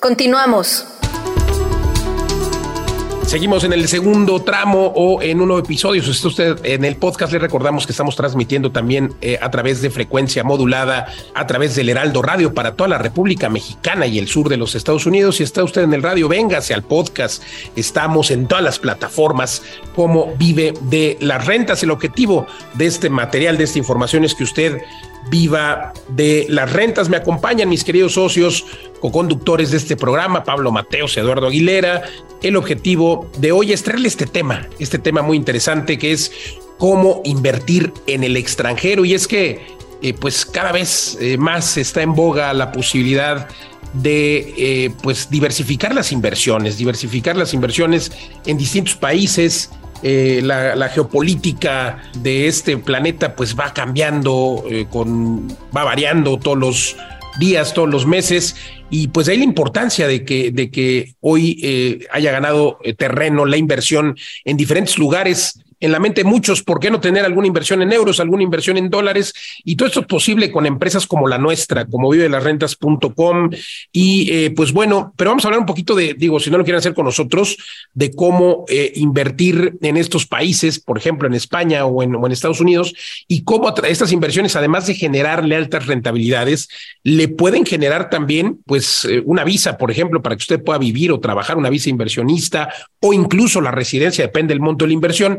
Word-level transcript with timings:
Continuamos. 0.00 0.86
Seguimos 3.26 3.64
en 3.64 3.72
el 3.72 3.88
segundo 3.88 4.40
tramo 4.42 4.92
o 4.94 5.20
en 5.20 5.40
un 5.40 5.48
nuevo 5.48 5.64
episodio. 5.64 6.00
Si 6.00 6.12
está 6.12 6.28
usted 6.28 6.58
en 6.64 6.84
el 6.84 6.94
podcast, 6.94 7.32
le 7.32 7.40
recordamos 7.40 7.84
que 7.84 7.90
estamos 7.90 8.14
transmitiendo 8.14 8.70
también 8.70 9.14
eh, 9.20 9.36
a 9.42 9.50
través 9.50 9.82
de 9.82 9.90
frecuencia 9.90 10.44
modulada, 10.44 11.08
a 11.34 11.46
través 11.46 11.74
del 11.74 11.88
Heraldo 11.88 12.22
Radio 12.22 12.54
para 12.54 12.76
toda 12.76 12.88
la 12.88 12.98
República 12.98 13.48
Mexicana 13.48 14.06
y 14.06 14.20
el 14.20 14.28
sur 14.28 14.48
de 14.48 14.56
los 14.56 14.76
Estados 14.76 15.06
Unidos. 15.06 15.36
Si 15.36 15.42
está 15.42 15.64
usted 15.64 15.82
en 15.82 15.92
el 15.92 16.04
radio, 16.04 16.28
véngase 16.28 16.72
al 16.72 16.84
podcast. 16.84 17.42
Estamos 17.74 18.30
en 18.30 18.46
todas 18.46 18.62
las 18.62 18.78
plataformas 18.78 19.62
como 19.96 20.32
vive 20.36 20.74
de 20.82 21.18
las 21.20 21.44
rentas. 21.46 21.82
El 21.82 21.90
objetivo 21.90 22.46
de 22.74 22.86
este 22.86 23.10
material, 23.10 23.58
de 23.58 23.64
esta 23.64 23.78
información 23.78 24.24
es 24.24 24.36
que 24.36 24.44
usted 24.44 24.78
viva 25.30 25.92
de 26.08 26.46
las 26.48 26.72
rentas. 26.72 27.08
Me 27.08 27.16
acompañan 27.16 27.68
mis 27.68 27.84
queridos 27.84 28.14
socios, 28.14 28.64
co-conductores 29.06 29.70
de 29.70 29.76
este 29.76 29.96
programa, 29.96 30.42
Pablo 30.42 30.72
Mateos, 30.72 31.16
Eduardo 31.16 31.46
Aguilera. 31.46 32.02
El 32.42 32.56
objetivo 32.56 33.30
de 33.38 33.52
hoy 33.52 33.72
es 33.72 33.82
traerle 33.84 34.08
este 34.08 34.26
tema, 34.26 34.68
este 34.80 34.98
tema 34.98 35.22
muy 35.22 35.36
interesante 35.36 35.96
que 35.96 36.12
es 36.12 36.32
cómo 36.78 37.20
invertir 37.24 37.92
en 38.08 38.24
el 38.24 38.36
extranjero. 38.36 39.04
Y 39.04 39.14
es 39.14 39.28
que, 39.28 39.64
eh, 40.02 40.12
pues 40.12 40.44
cada 40.44 40.72
vez 40.72 41.16
eh, 41.20 41.38
más 41.38 41.76
está 41.76 42.02
en 42.02 42.14
boga 42.14 42.52
la 42.52 42.72
posibilidad 42.72 43.48
de 43.92 44.54
eh, 44.56 44.90
pues 45.02 45.30
diversificar 45.30 45.94
las 45.94 46.10
inversiones, 46.10 46.76
diversificar 46.76 47.36
las 47.36 47.54
inversiones 47.54 48.10
en 48.44 48.58
distintos 48.58 48.96
países, 48.96 49.70
la, 50.02 50.90
geopolítica 50.92 52.02
de 52.18 52.46
este 52.48 52.76
planeta 52.76 53.34
pues 53.34 53.56
va 53.58 53.72
cambiando, 53.72 54.62
con, 54.90 55.48
va 55.74 55.84
variando 55.84 56.38
todos 56.38 56.58
los 56.58 56.96
días, 57.38 57.74
todos 57.74 57.88
los 57.88 58.06
meses, 58.06 58.56
y 58.90 59.08
pues 59.08 59.28
ahí 59.28 59.38
la 59.38 59.44
importancia 59.44 60.06
de 60.06 60.24
que, 60.24 60.50
de 60.50 60.70
que 60.70 61.14
hoy 61.20 61.60
eh, 61.62 62.06
haya 62.10 62.32
ganado 62.32 62.78
terreno 62.96 63.44
la 63.44 63.56
inversión 63.56 64.16
en 64.44 64.56
diferentes 64.56 64.98
lugares 64.98 65.60
en 65.78 65.92
la 65.92 65.98
mente 65.98 66.24
muchos, 66.24 66.62
¿por 66.62 66.80
qué 66.80 66.90
no 66.90 67.00
tener 67.00 67.24
alguna 67.24 67.46
inversión 67.46 67.82
en 67.82 67.92
euros, 67.92 68.20
alguna 68.20 68.42
inversión 68.42 68.76
en 68.76 68.88
dólares? 68.88 69.34
Y 69.64 69.76
todo 69.76 69.88
esto 69.88 70.00
es 70.00 70.06
posible 70.06 70.50
con 70.50 70.66
empresas 70.66 71.06
como 71.06 71.28
la 71.28 71.38
nuestra, 71.38 71.86
como 71.86 72.10
vive 72.10 72.28
las 72.28 72.42
rentas.com. 72.42 73.50
Y 73.92 74.30
eh, 74.32 74.50
pues 74.50 74.72
bueno, 74.72 75.12
pero 75.16 75.30
vamos 75.30 75.44
a 75.44 75.48
hablar 75.48 75.60
un 75.60 75.66
poquito 75.66 75.94
de, 75.94 76.14
digo, 76.14 76.40
si 76.40 76.50
no 76.50 76.58
lo 76.58 76.64
quieren 76.64 76.78
hacer 76.78 76.94
con 76.94 77.04
nosotros, 77.04 77.58
de 77.92 78.10
cómo 78.12 78.64
eh, 78.68 78.92
invertir 78.96 79.76
en 79.82 79.96
estos 79.96 80.26
países, 80.26 80.80
por 80.80 80.96
ejemplo, 80.96 81.28
en 81.28 81.34
España 81.34 81.84
o 81.84 82.02
en, 82.02 82.14
o 82.14 82.24
en 82.24 82.32
Estados 82.32 82.60
Unidos, 82.60 82.94
y 83.28 83.44
cómo 83.44 83.72
estas 83.84 84.12
inversiones, 84.12 84.56
además 84.56 84.86
de 84.86 84.94
generarle 84.94 85.56
altas 85.56 85.86
rentabilidades, 85.86 86.68
le 87.02 87.28
pueden 87.28 87.66
generar 87.66 88.08
también, 88.08 88.60
pues, 88.64 89.04
eh, 89.04 89.22
una 89.24 89.44
visa, 89.44 89.76
por 89.76 89.90
ejemplo, 89.90 90.22
para 90.22 90.36
que 90.36 90.40
usted 90.40 90.62
pueda 90.62 90.78
vivir 90.78 91.12
o 91.12 91.20
trabajar, 91.20 91.58
una 91.58 91.70
visa 91.70 91.90
inversionista, 91.90 92.72
o 93.00 93.12
incluso 93.12 93.60
la 93.60 93.70
residencia, 93.70 94.24
depende 94.24 94.54
del 94.54 94.60
monto 94.60 94.84
de 94.84 94.88
la 94.88 94.94
inversión 94.94 95.38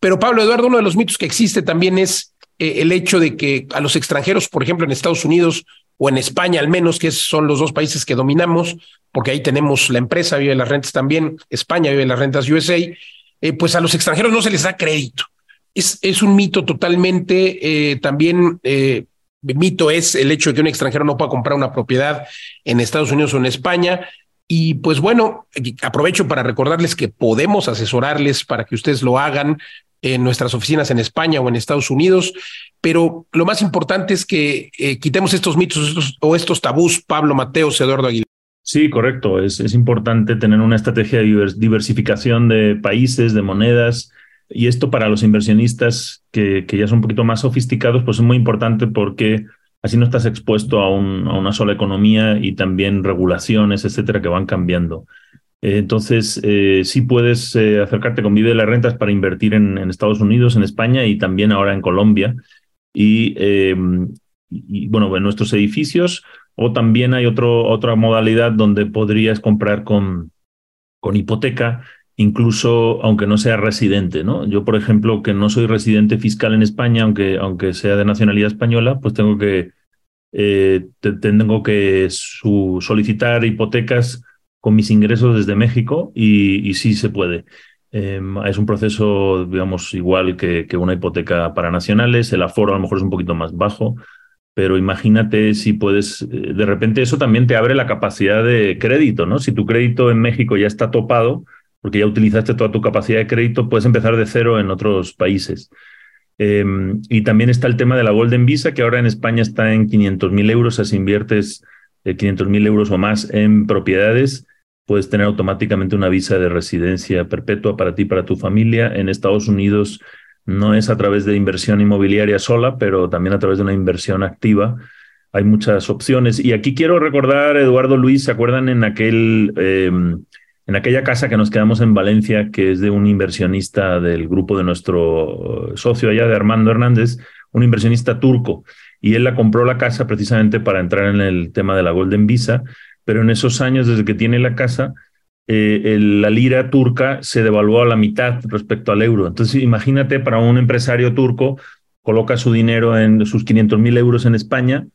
pero 0.00 0.18
Pablo 0.18 0.42
Eduardo, 0.42 0.66
uno 0.66 0.76
de 0.76 0.82
los 0.82 0.96
mitos 0.96 1.18
que 1.18 1.26
existe 1.26 1.62
también 1.62 1.98
es 1.98 2.34
eh, 2.58 2.82
el 2.82 2.92
hecho 2.92 3.18
de 3.18 3.36
que 3.36 3.66
a 3.72 3.80
los 3.80 3.96
extranjeros, 3.96 4.48
por 4.48 4.62
ejemplo, 4.62 4.84
en 4.84 4.92
Estados 4.92 5.24
Unidos 5.24 5.64
o 5.96 6.08
en 6.08 6.18
España 6.18 6.60
al 6.60 6.68
menos, 6.68 6.98
que 6.98 7.10
son 7.10 7.46
los 7.46 7.58
dos 7.58 7.72
países 7.72 8.04
que 8.04 8.14
dominamos, 8.14 8.76
porque 9.12 9.30
ahí 9.30 9.42
tenemos 9.42 9.90
la 9.90 9.98
empresa, 9.98 10.36
vive 10.36 10.54
las 10.54 10.68
rentas 10.68 10.92
también, 10.92 11.36
España 11.48 11.90
vive 11.90 12.06
las 12.06 12.18
rentas 12.18 12.48
USA, 12.48 12.76
eh, 12.76 13.52
pues 13.52 13.74
a 13.74 13.80
los 13.80 13.94
extranjeros 13.94 14.32
no 14.32 14.42
se 14.42 14.50
les 14.50 14.62
da 14.62 14.76
crédito. 14.76 15.24
Es, 15.72 15.98
es 16.02 16.22
un 16.22 16.36
mito 16.36 16.64
totalmente 16.64 17.90
eh, 17.92 17.96
también 17.96 18.60
mito 19.42 19.90
es 19.90 20.14
el 20.14 20.30
hecho 20.30 20.50
de 20.50 20.54
que 20.54 20.60
un 20.62 20.66
extranjero 20.68 21.04
no 21.04 21.16
pueda 21.16 21.28
comprar 21.28 21.56
una 21.56 21.72
propiedad 21.72 22.26
en 22.64 22.80
Estados 22.80 23.12
Unidos 23.12 23.34
o 23.34 23.36
en 23.36 23.46
España. 23.46 24.08
Y 24.46 24.74
pues 24.74 25.00
bueno, 25.00 25.46
aprovecho 25.82 26.28
para 26.28 26.42
recordarles 26.42 26.94
que 26.94 27.08
podemos 27.08 27.68
asesorarles 27.68 28.44
para 28.44 28.64
que 28.64 28.74
ustedes 28.74 29.02
lo 29.02 29.18
hagan 29.18 29.58
en 30.02 30.22
nuestras 30.22 30.52
oficinas 30.52 30.90
en 30.90 30.98
España 30.98 31.40
o 31.40 31.48
en 31.48 31.56
Estados 31.56 31.90
Unidos, 31.90 32.34
pero 32.82 33.26
lo 33.32 33.46
más 33.46 33.62
importante 33.62 34.12
es 34.12 34.26
que 34.26 34.70
eh, 34.78 34.98
quitemos 34.98 35.32
estos 35.32 35.56
mitos 35.56 36.18
o 36.20 36.36
estos 36.36 36.60
tabús, 36.60 37.02
Pablo 37.02 37.34
Mateos, 37.34 37.80
Eduardo 37.80 38.08
Aguilar. 38.08 38.26
Sí, 38.60 38.90
correcto. 38.90 39.42
Es, 39.42 39.60
es 39.60 39.72
importante 39.72 40.36
tener 40.36 40.60
una 40.60 40.76
estrategia 40.76 41.20
de 41.20 41.54
diversificación 41.56 42.48
de 42.48 42.76
países, 42.76 43.32
de 43.32 43.42
monedas, 43.42 44.10
y 44.50 44.66
esto 44.66 44.90
para 44.90 45.08
los 45.08 45.22
inversionistas 45.22 46.22
que, 46.30 46.66
que 46.66 46.76
ya 46.76 46.86
son 46.86 46.98
un 46.98 47.02
poquito 47.02 47.24
más 47.24 47.40
sofisticados, 47.40 48.04
pues 48.04 48.18
es 48.18 48.22
muy 48.22 48.36
importante 48.36 48.86
porque 48.86 49.46
así 49.84 49.98
no 49.98 50.06
estás 50.06 50.24
expuesto 50.24 50.80
a, 50.80 50.88
un, 50.88 51.28
a 51.28 51.34
una 51.38 51.52
sola 51.52 51.74
economía 51.74 52.38
y 52.38 52.54
también 52.54 53.04
regulaciones, 53.04 53.84
etcétera, 53.84 54.22
que 54.22 54.28
van 54.28 54.46
cambiando. 54.46 55.04
Eh, 55.60 55.76
entonces, 55.76 56.40
eh, 56.42 56.82
sí 56.84 57.02
puedes 57.02 57.54
eh, 57.54 57.82
acercarte 57.82 58.22
con 58.22 58.34
Vive 58.34 58.48
de 58.48 58.54
las 58.54 58.66
Rentas 58.66 58.94
para 58.94 59.12
invertir 59.12 59.52
en, 59.52 59.76
Estados 59.90 60.22
Unidos, 60.22 60.56
en 60.56 60.62
España 60.62 61.04
y 61.04 61.18
también 61.18 61.52
ahora 61.52 61.74
en 61.74 61.82
Colombia. 61.82 62.34
Y, 62.94 63.34
bueno, 64.88 65.14
en 65.14 65.22
nuestros 65.22 65.52
edificios. 65.52 66.24
O 66.54 66.72
también 66.72 67.12
hay 67.12 67.26
otra 67.26 67.94
modalidad 67.94 68.52
donde 68.52 68.86
podrías 68.86 69.40
comprar 69.40 69.84
con 69.84 70.30
hipoteca, 71.12 71.82
incluso 72.16 73.02
aunque 73.02 73.26
no 73.26 73.38
sea 73.38 73.56
residente. 73.56 74.24
¿no? 74.24 74.46
Yo, 74.46 74.64
por 74.64 74.76
ejemplo, 74.76 75.22
que 75.22 75.34
no 75.34 75.50
soy 75.50 75.66
residente 75.66 76.18
fiscal 76.18 76.54
en 76.54 76.62
España, 76.62 77.04
aunque, 77.04 77.38
aunque 77.38 77.74
sea 77.74 77.96
de 77.96 78.04
nacionalidad 78.04 78.48
española, 78.48 79.00
pues 79.00 79.14
tengo 79.14 79.38
que, 79.38 79.70
tengo 81.20 81.62
que 81.62 82.08
solicitar 82.10 83.44
hipotecas 83.44 84.22
con 84.60 84.74
mis 84.74 84.90
ingresos 84.90 85.36
desde 85.36 85.56
México 85.56 86.12
y, 86.14 86.74
sí 86.74 86.94
se 86.94 87.10
puede. 87.10 87.44
Em, 87.92 88.38
es 88.46 88.58
un 88.58 88.66
proceso, 88.66 89.44
digamos, 89.44 89.94
igual 89.94 90.36
que, 90.36 90.66
que, 90.66 90.76
una 90.76 90.94
hipoteca 90.94 91.54
para 91.54 91.70
nacionales. 91.70 92.32
El 92.32 92.42
aforo 92.42 92.72
a 92.72 92.76
lo 92.76 92.82
mejor 92.82 92.98
es 92.98 93.04
un 93.04 93.10
poquito 93.10 93.34
más 93.34 93.54
bajo, 93.56 93.96
pero 94.54 94.78
imagínate 94.78 95.54
si 95.54 95.74
puedes, 95.74 96.22
eh, 96.22 96.26
de 96.54 96.66
repente 96.66 97.02
eso 97.02 97.18
también 97.18 97.46
te 97.46 97.56
abre 97.56 97.74
la 97.74 97.86
capacidad 97.86 98.42
de 98.42 98.78
crédito, 98.78 99.26
¿no? 99.26 99.38
Si 99.38 99.52
tu 99.52 99.66
crédito 99.66 100.10
en 100.10 100.20
México 100.20 100.56
ya 100.56 100.66
está 100.66 100.90
topado, 100.90 101.44
porque 101.84 101.98
ya 101.98 102.06
utilizaste 102.06 102.54
toda 102.54 102.72
tu 102.72 102.80
capacidad 102.80 103.18
de 103.18 103.26
crédito, 103.26 103.68
puedes 103.68 103.84
empezar 103.84 104.16
de 104.16 104.24
cero 104.24 104.58
en 104.58 104.70
otros 104.70 105.12
países. 105.12 105.68
Em, 106.38 107.02
y 107.10 107.24
también 107.24 107.50
está 107.50 107.66
el 107.66 107.76
tema 107.76 107.94
de 107.94 108.04
la 108.04 108.10
Golden 108.10 108.46
Visa, 108.46 108.72
que 108.72 108.80
ahora 108.80 108.98
en 108.98 109.04
España 109.04 109.42
está 109.42 109.74
en 109.74 109.86
500 109.86 110.32
mil 110.32 110.48
euros, 110.48 110.76
si 110.76 110.96
inviertes 110.96 111.62
500 112.04 112.46
eh, 112.46 112.50
mil 112.50 112.66
euros 112.66 112.90
o 112.90 112.96
más 112.96 113.28
en 113.34 113.66
propiedades 113.66 114.46
puedes 114.86 115.08
tener 115.10 115.26
automáticamente 115.26 115.96
una 115.96 116.08
visa 116.08 116.38
de 116.38 116.48
residencia 116.48 117.28
perpetua 117.28 117.76
para 117.76 117.94
ti, 117.94 118.04
para 118.04 118.24
tu 118.24 118.36
familia. 118.36 118.94
En 118.94 119.08
Estados 119.08 119.48
Unidos 119.48 120.00
no 120.46 120.74
es 120.74 120.90
a 120.90 120.96
través 120.96 121.24
de 121.24 121.36
inversión 121.36 121.80
inmobiliaria 121.80 122.38
sola, 122.38 122.76
pero 122.78 123.08
también 123.08 123.34
a 123.34 123.38
través 123.38 123.58
de 123.58 123.64
una 123.64 123.72
inversión 123.72 124.22
activa. 124.22 124.76
Hay 125.32 125.44
muchas 125.44 125.90
opciones. 125.90 126.38
Y 126.38 126.52
aquí 126.52 126.74
quiero 126.74 126.98
recordar, 126.98 127.56
Eduardo 127.56 127.96
Luis, 127.96 128.24
¿se 128.24 128.30
acuerdan 128.30 128.68
en 128.68 128.84
aquel... 128.84 129.52
Em, 129.56 130.24
en 130.66 130.76
aquella 130.76 131.04
casa 131.04 131.28
que 131.28 131.36
nos 131.36 131.50
quedamos 131.50 131.80
en 131.80 131.94
Valencia, 131.94 132.50
que 132.50 132.72
es 132.72 132.80
de 132.80 132.90
un 132.90 133.06
inversionista 133.06 134.00
del 134.00 134.28
grupo 134.28 134.56
de 134.56 134.64
nuestro 134.64 135.72
socio 135.76 136.10
allá, 136.10 136.26
de 136.26 136.34
Armando 136.34 136.70
Hernández, 136.70 137.18
un 137.52 137.62
inversionista 137.62 138.18
turco. 138.18 138.64
Y 139.00 139.14
él 139.14 139.24
la 139.24 139.34
compró 139.34 139.64
la 139.64 139.76
casa 139.76 140.06
precisamente 140.06 140.60
para 140.60 140.80
entrar 140.80 141.14
en 141.14 141.20
el 141.20 141.52
tema 141.52 141.76
de 141.76 141.82
la 141.82 141.90
Golden 141.90 142.26
Visa 142.26 142.62
pero 143.04 143.22
en 143.22 143.30
esos 143.30 143.60
años, 143.60 143.86
desde 143.86 144.04
que 144.04 144.14
tiene 144.14 144.38
la 144.38 144.54
casa, 144.54 144.94
eh, 145.46 145.98
la 146.00 146.30
lira 146.30 146.70
turca 146.70 147.18
se 147.22 147.42
devaluó 147.42 147.82
a 147.82 147.86
la 147.86 147.96
mitad 147.96 148.40
respecto 148.44 148.92
al 148.92 149.02
euro. 149.02 149.26
Entonces, 149.26 149.62
imagínate 149.62 150.20
para 150.20 150.38
un 150.38 150.56
empresario 150.56 151.14
turco, 151.14 151.58
coloca 152.02 152.36
su 152.36 152.52
dinero 152.52 152.98
en 152.98 153.24
sus 153.26 153.44
500 153.44 153.78
mil 153.78 153.96
euros 153.98 154.24
en 154.26 154.34
España 154.34 154.86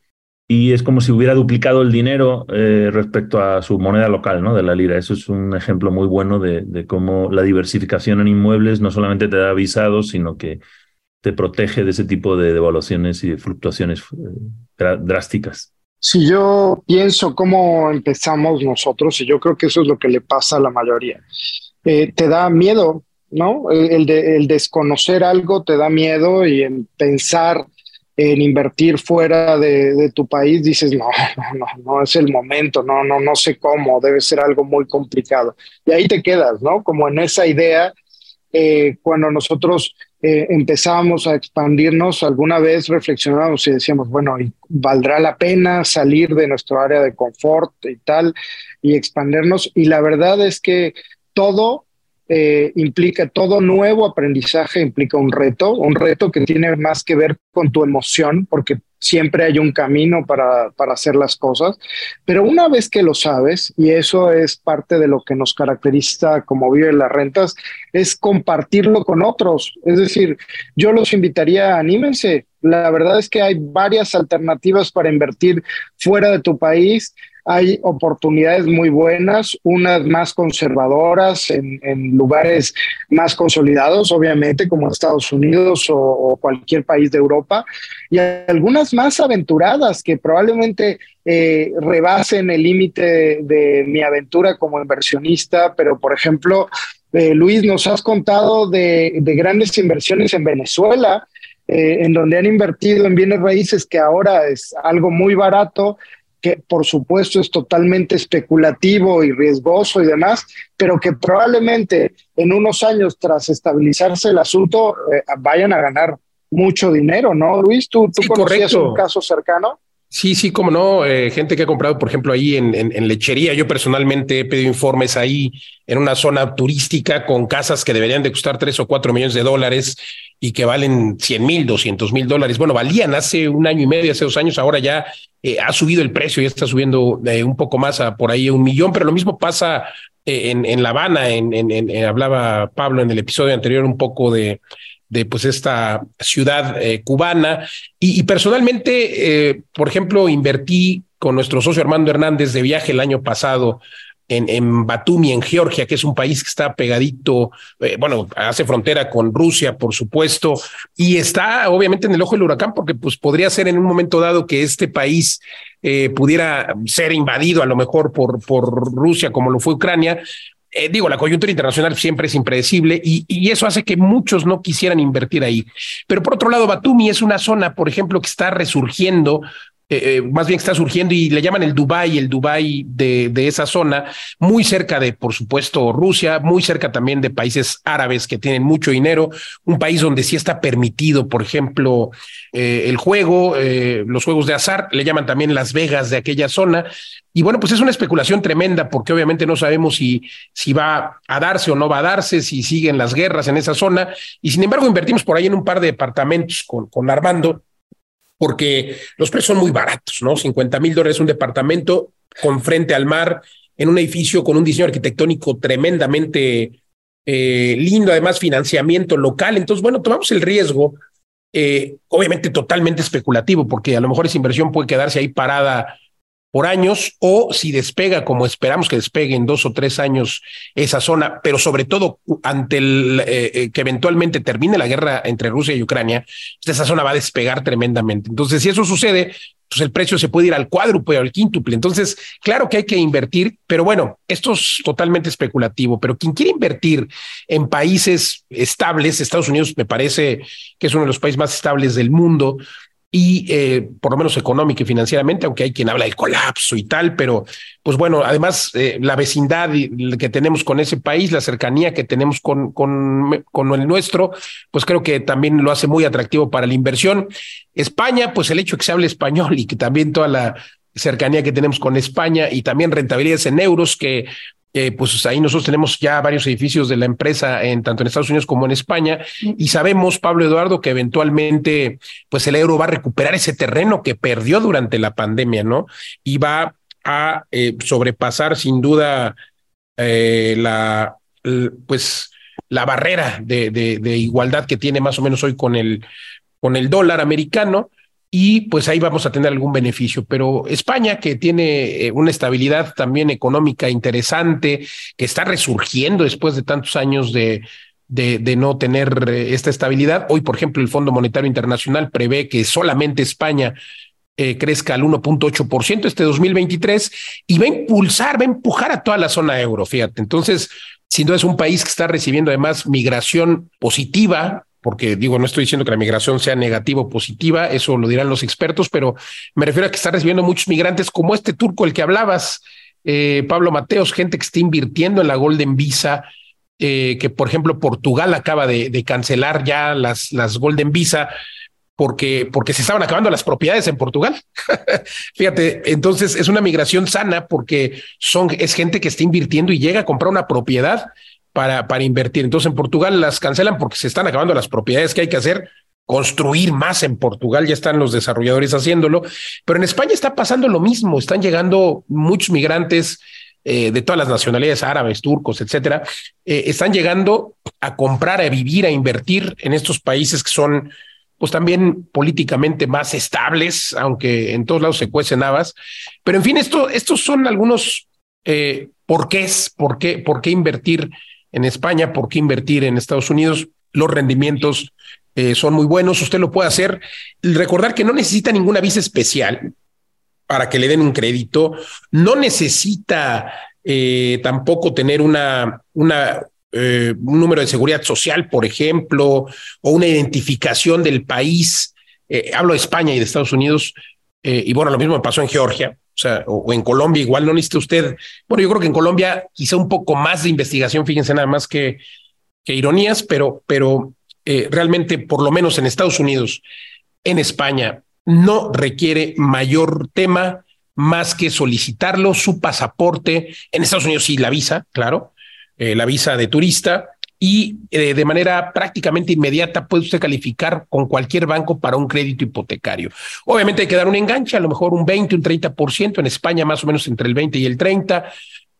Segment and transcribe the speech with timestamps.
[0.52, 4.52] y es como si hubiera duplicado el dinero eh, respecto a su moneda local, ¿no?
[4.52, 4.98] De la lira.
[4.98, 9.28] Eso es un ejemplo muy bueno de, de, cómo la diversificación en inmuebles no solamente
[9.28, 10.58] te da visados, sino que
[11.20, 15.72] te protege de ese tipo de devaluaciones y de fluctuaciones eh, drásticas.
[16.00, 20.20] Si yo pienso cómo empezamos nosotros, y yo creo que eso es lo que le
[20.20, 21.20] pasa a la mayoría,
[21.84, 23.70] eh, te da miedo, ¿no?
[23.70, 27.66] El, de, el, desconocer algo te da miedo y en pensar
[28.22, 33.02] en invertir fuera de, tu país dices, no, no, no, no es el momento, no,
[33.02, 35.56] no, no sé cómo, debe ser algo muy complicado.
[35.86, 36.82] Y ahí te quedas, ¿no?
[36.82, 37.94] Como en esa idea,
[38.52, 44.36] eh, cuando nosotros eh, empezábamos a expandirnos, alguna vez reflexionábamos y decíamos, bueno,
[44.68, 48.34] ¿valdrá la pena salir de nuestro área de confort y tal
[48.82, 49.72] y expandirnos?
[49.74, 50.92] Y la verdad es que
[51.32, 51.86] todo
[52.32, 57.36] eh, implica, todo nuevo aprendizaje implica un reto, un reto que tiene más que ver
[57.50, 61.76] con tu emoción, porque siempre hay un camino para, para, hacer las cosas,
[62.24, 66.42] pero una vez que lo sabes, y eso es parte de lo que nos caracteriza
[66.42, 67.56] como vive las rentas,
[67.92, 69.74] es compartirlo con otros.
[69.84, 70.36] Es decir,
[70.76, 72.46] yo los invitaría, anímense.
[72.60, 75.64] La verdad es que hay varias alternativas para invertir
[75.96, 77.12] fuera de tu país
[77.44, 81.80] hay oportunidades muy buenas, unas más conservadoras en,
[82.16, 82.74] lugares
[83.08, 87.64] más consolidados, obviamente, como Estados Unidos o, cualquier país de Europa,
[88.10, 95.74] y algunas más aventuradas que probablemente eh, rebasen el límite de, mi aventura como inversionista,
[95.74, 96.68] pero por ejemplo,
[97.12, 101.26] eh, Luis, nos has contado de, grandes inversiones en Venezuela.
[101.72, 105.98] Eh, en donde han invertido en bienes raíces que ahora es algo muy barato
[106.40, 110.46] que por supuesto es totalmente especulativo y riesgoso y demás,
[110.76, 116.16] pero que probablemente en unos años tras estabilizarse el asunto eh, vayan a ganar
[116.50, 117.88] mucho dinero, ¿no, Luis?
[117.88, 119.78] ¿Tú, tú conocías un caso cercano?
[120.12, 121.04] Sí, sí, como no.
[121.04, 123.54] Eh, gente que ha comprado, por ejemplo, ahí en, en, lechería.
[123.54, 125.52] Yo personalmente he pedido informes ahí
[125.86, 129.44] en una zona turística con casas que deberían de costar tres o cuatro millones de
[129.44, 129.96] dólares
[130.40, 132.58] y que valen 100 mil, 200 mil dólares.
[132.58, 134.58] Bueno, valían hace un año y medio, hace dos años.
[134.58, 135.04] Ahora ya
[135.42, 138.48] eh, ha subido el precio, ya está subiendo eh, un poco más a por ahí
[138.48, 139.84] un millón, pero lo mismo pasa
[140.24, 141.28] en, en La Habana.
[141.28, 144.60] En, hablaba Pablo en el episodio anterior un poco de
[145.10, 147.68] de pues esta ciudad eh, cubana.
[147.98, 153.22] Y, personalmente, eh, por ejemplo, invertí con nuestro socio Armando Hernández de viaje el año
[153.22, 153.80] pasado
[154.30, 157.50] en, en Batumi, en Georgia, que es un país que está pegadito,
[157.80, 160.54] eh, bueno, hace frontera con Rusia, por supuesto,
[160.96, 164.20] y está obviamente en el ojo del huracán porque pues podría ser en un momento
[164.20, 165.40] dado que este país
[166.14, 170.20] pudiera ser invadido a lo mejor por, por Rusia como lo fue Ucrania,
[170.72, 174.62] eh, digo, la coyuntura internacional siempre es impredecible y, y, eso hace que muchos no
[174.62, 175.66] quisieran invertir ahí.
[176.06, 179.40] Pero por otro lado, Batumi es una zona, por ejemplo, que está resurgiendo
[179.92, 183.48] eh, eh, más bien está surgiendo y le llaman el Dubai, el Dubai de, de,
[183.48, 184.04] esa zona,
[184.38, 188.92] muy cerca de, por supuesto, Rusia, muy cerca también de países árabes que tienen mucho
[188.92, 189.30] dinero,
[189.64, 192.10] un país donde sí está permitido, por ejemplo,
[192.52, 193.56] eh, el juego,
[194.06, 196.84] los juegos de azar, le llaman también Las Vegas de aquella zona.
[197.32, 200.22] Y bueno, pues es una especulación tremenda porque obviamente no sabemos si,
[200.52, 203.74] si va a darse o no va a darse, si siguen las guerras en esa
[203.74, 204.08] zona.
[204.40, 207.62] Y sin embargo, invertimos por ahí en un par de departamentos con, con Armando
[208.40, 210.34] porque los precios son muy baratos, ¿no?
[210.34, 213.42] 50 mil dólares un departamento con frente al mar,
[213.76, 216.82] en un edificio con un diseño arquitectónico tremendamente
[217.26, 219.58] eh, lindo, además financiamiento local.
[219.58, 220.94] Entonces, bueno, tomamos el riesgo,
[221.52, 225.98] eh, obviamente totalmente especulativo, porque a lo mejor esa inversión puede quedarse ahí parada
[226.50, 230.42] por años o si despega como esperamos que despegue en dos o tres años
[230.74, 235.50] esa zona, pero sobre todo ante el eh, eh, que eventualmente termine la guerra entre
[235.50, 236.24] Rusia y Ucrania,
[236.62, 238.30] pues esa zona va a despegar tremendamente.
[238.30, 239.32] Entonces, si eso sucede,
[239.70, 241.76] pues el precio se puede ir al cuádruple o al quíntuple.
[241.76, 246.50] Entonces, claro que hay que invertir, pero bueno, esto es totalmente especulativo, pero quien quiere
[246.50, 247.06] invertir
[247.46, 250.40] en países estables, Estados Unidos me parece
[250.76, 252.58] que es uno de los países más estables del mundo,
[253.12, 256.84] y eh, por lo menos económica y financieramente, aunque hay quien habla del colapso y
[256.84, 257.44] tal, pero
[257.82, 259.70] pues bueno, además eh, la vecindad
[260.18, 264.30] que tenemos con ese país, la cercanía que tenemos con, con, con el nuestro,
[264.70, 267.28] pues creo que también lo hace muy atractivo para la inversión.
[267.74, 270.54] España, pues el hecho que se hable español y que también toda la
[270.94, 274.26] cercanía que tenemos con España y también rentabilidades en euros que
[274.72, 278.30] eh, pues ahí nosotros tenemos ya varios edificios de la empresa en tanto en Estados
[278.30, 281.98] Unidos como en España y sabemos, Pablo Eduardo, que eventualmente
[282.28, 285.86] pues el euro va a recuperar ese terreno que perdió durante la pandemia, ¿no?
[286.22, 286.74] Y va
[287.04, 289.34] a eh, sobrepasar sin duda
[289.96, 291.16] eh, la
[291.86, 292.30] pues
[292.68, 296.04] la barrera de, de, de, igualdad que tiene más o menos hoy con el
[296.60, 297.90] con el dólar americano
[298.30, 300.24] y pues ahí vamos a tener algún beneficio.
[300.24, 306.62] Pero España, que tiene eh, una estabilidad también económica interesante, que está resurgiendo después de
[306.62, 307.62] tantos años de,
[308.06, 310.26] de, no tener eh, esta estabilidad.
[310.28, 313.74] Hoy, por ejemplo, el Fondo Monetario Internacional prevé que solamente España
[314.36, 317.12] eh, crezca al 1.8% este 2023
[317.46, 320.20] y va a impulsar, va a empujar a toda la zona euro, fíjate.
[320.22, 320.70] Entonces,
[321.08, 325.64] sin duda es un país que está recibiendo además migración positiva, porque digo, no estoy
[325.64, 329.14] diciendo que la migración sea negativa o positiva, eso lo dirán los expertos, pero
[329.54, 332.62] me refiero a que está recibiendo muchos migrantes como este turco, el que hablabas,
[333.04, 336.24] eh, Pablo Mateos, gente que está invirtiendo en la Golden Visa,
[336.78, 341.28] eh, que por ejemplo Portugal acaba de, cancelar ya las, las Golden Visa
[342.00, 344.40] porque, porque se estaban acabando las propiedades en Portugal.
[345.34, 350.00] Fíjate, entonces es una migración sana porque son, es gente que está invirtiendo y llega
[350.00, 351.08] a comprar una propiedad
[351.52, 352.44] para, para invertir.
[352.44, 355.68] Entonces en Portugal las cancelan porque se están acabando las propiedades que hay que hacer
[356.10, 359.22] construir más en Portugal, ya están los desarrolladores haciéndolo,
[359.64, 363.20] pero en España está pasando lo mismo, están llegando muchos migrantes
[363.62, 366.02] eh, de todas las nacionalidades árabes, turcos, etcétera,
[366.44, 370.90] eh, están llegando a comprar, a vivir, a invertir en estos países que son
[371.38, 375.74] pues también políticamente más estables, aunque en todos lados se cuecen habas.
[376.24, 378.08] Pero en fin, esto, estos son algunos
[378.44, 381.08] eh, porqués, por qué, por qué invertir
[381.52, 383.68] en España, por qué invertir en Estados Unidos.
[383.92, 384.92] Los rendimientos
[385.34, 387.00] eh, son muy buenos, usted lo puede hacer.
[387.42, 389.72] Recordar que no necesita ninguna visa especial
[390.46, 391.74] para que le den un crédito,
[392.10, 393.52] no necesita
[393.84, 395.80] eh, tampoco tener una,
[396.72, 399.46] eh, un número de seguridad social, por ejemplo,
[399.80, 401.94] o una identificación del país.
[402.54, 403.92] Hablo de España y de Estados Unidos,
[404.42, 408.16] y bueno, lo mismo pasó en Georgia, sea, o, en Colombia, igual no necesita usted.
[408.48, 411.66] Bueno, yo creo que en Colombia quizá un poco más de investigación, fíjense nada más
[411.66, 411.98] que,
[412.66, 414.12] ironías, pero, pero
[414.44, 416.62] realmente, por lo menos en Estados Unidos,
[417.24, 424.36] en España, no requiere mayor tema más que solicitarlo, su pasaporte, en Estados Unidos sí
[424.36, 425.32] la visa, claro,
[425.78, 427.10] eh, la visa de turista
[427.42, 432.44] y eh, de manera prácticamente inmediata puede usted calificar con cualquier banco para un crédito
[432.44, 433.08] hipotecario.
[433.46, 436.66] Obviamente hay que dar un enganche, a lo mejor un 20, un 30%, en España
[436.66, 438.30] más o menos entre el 20 y el 30.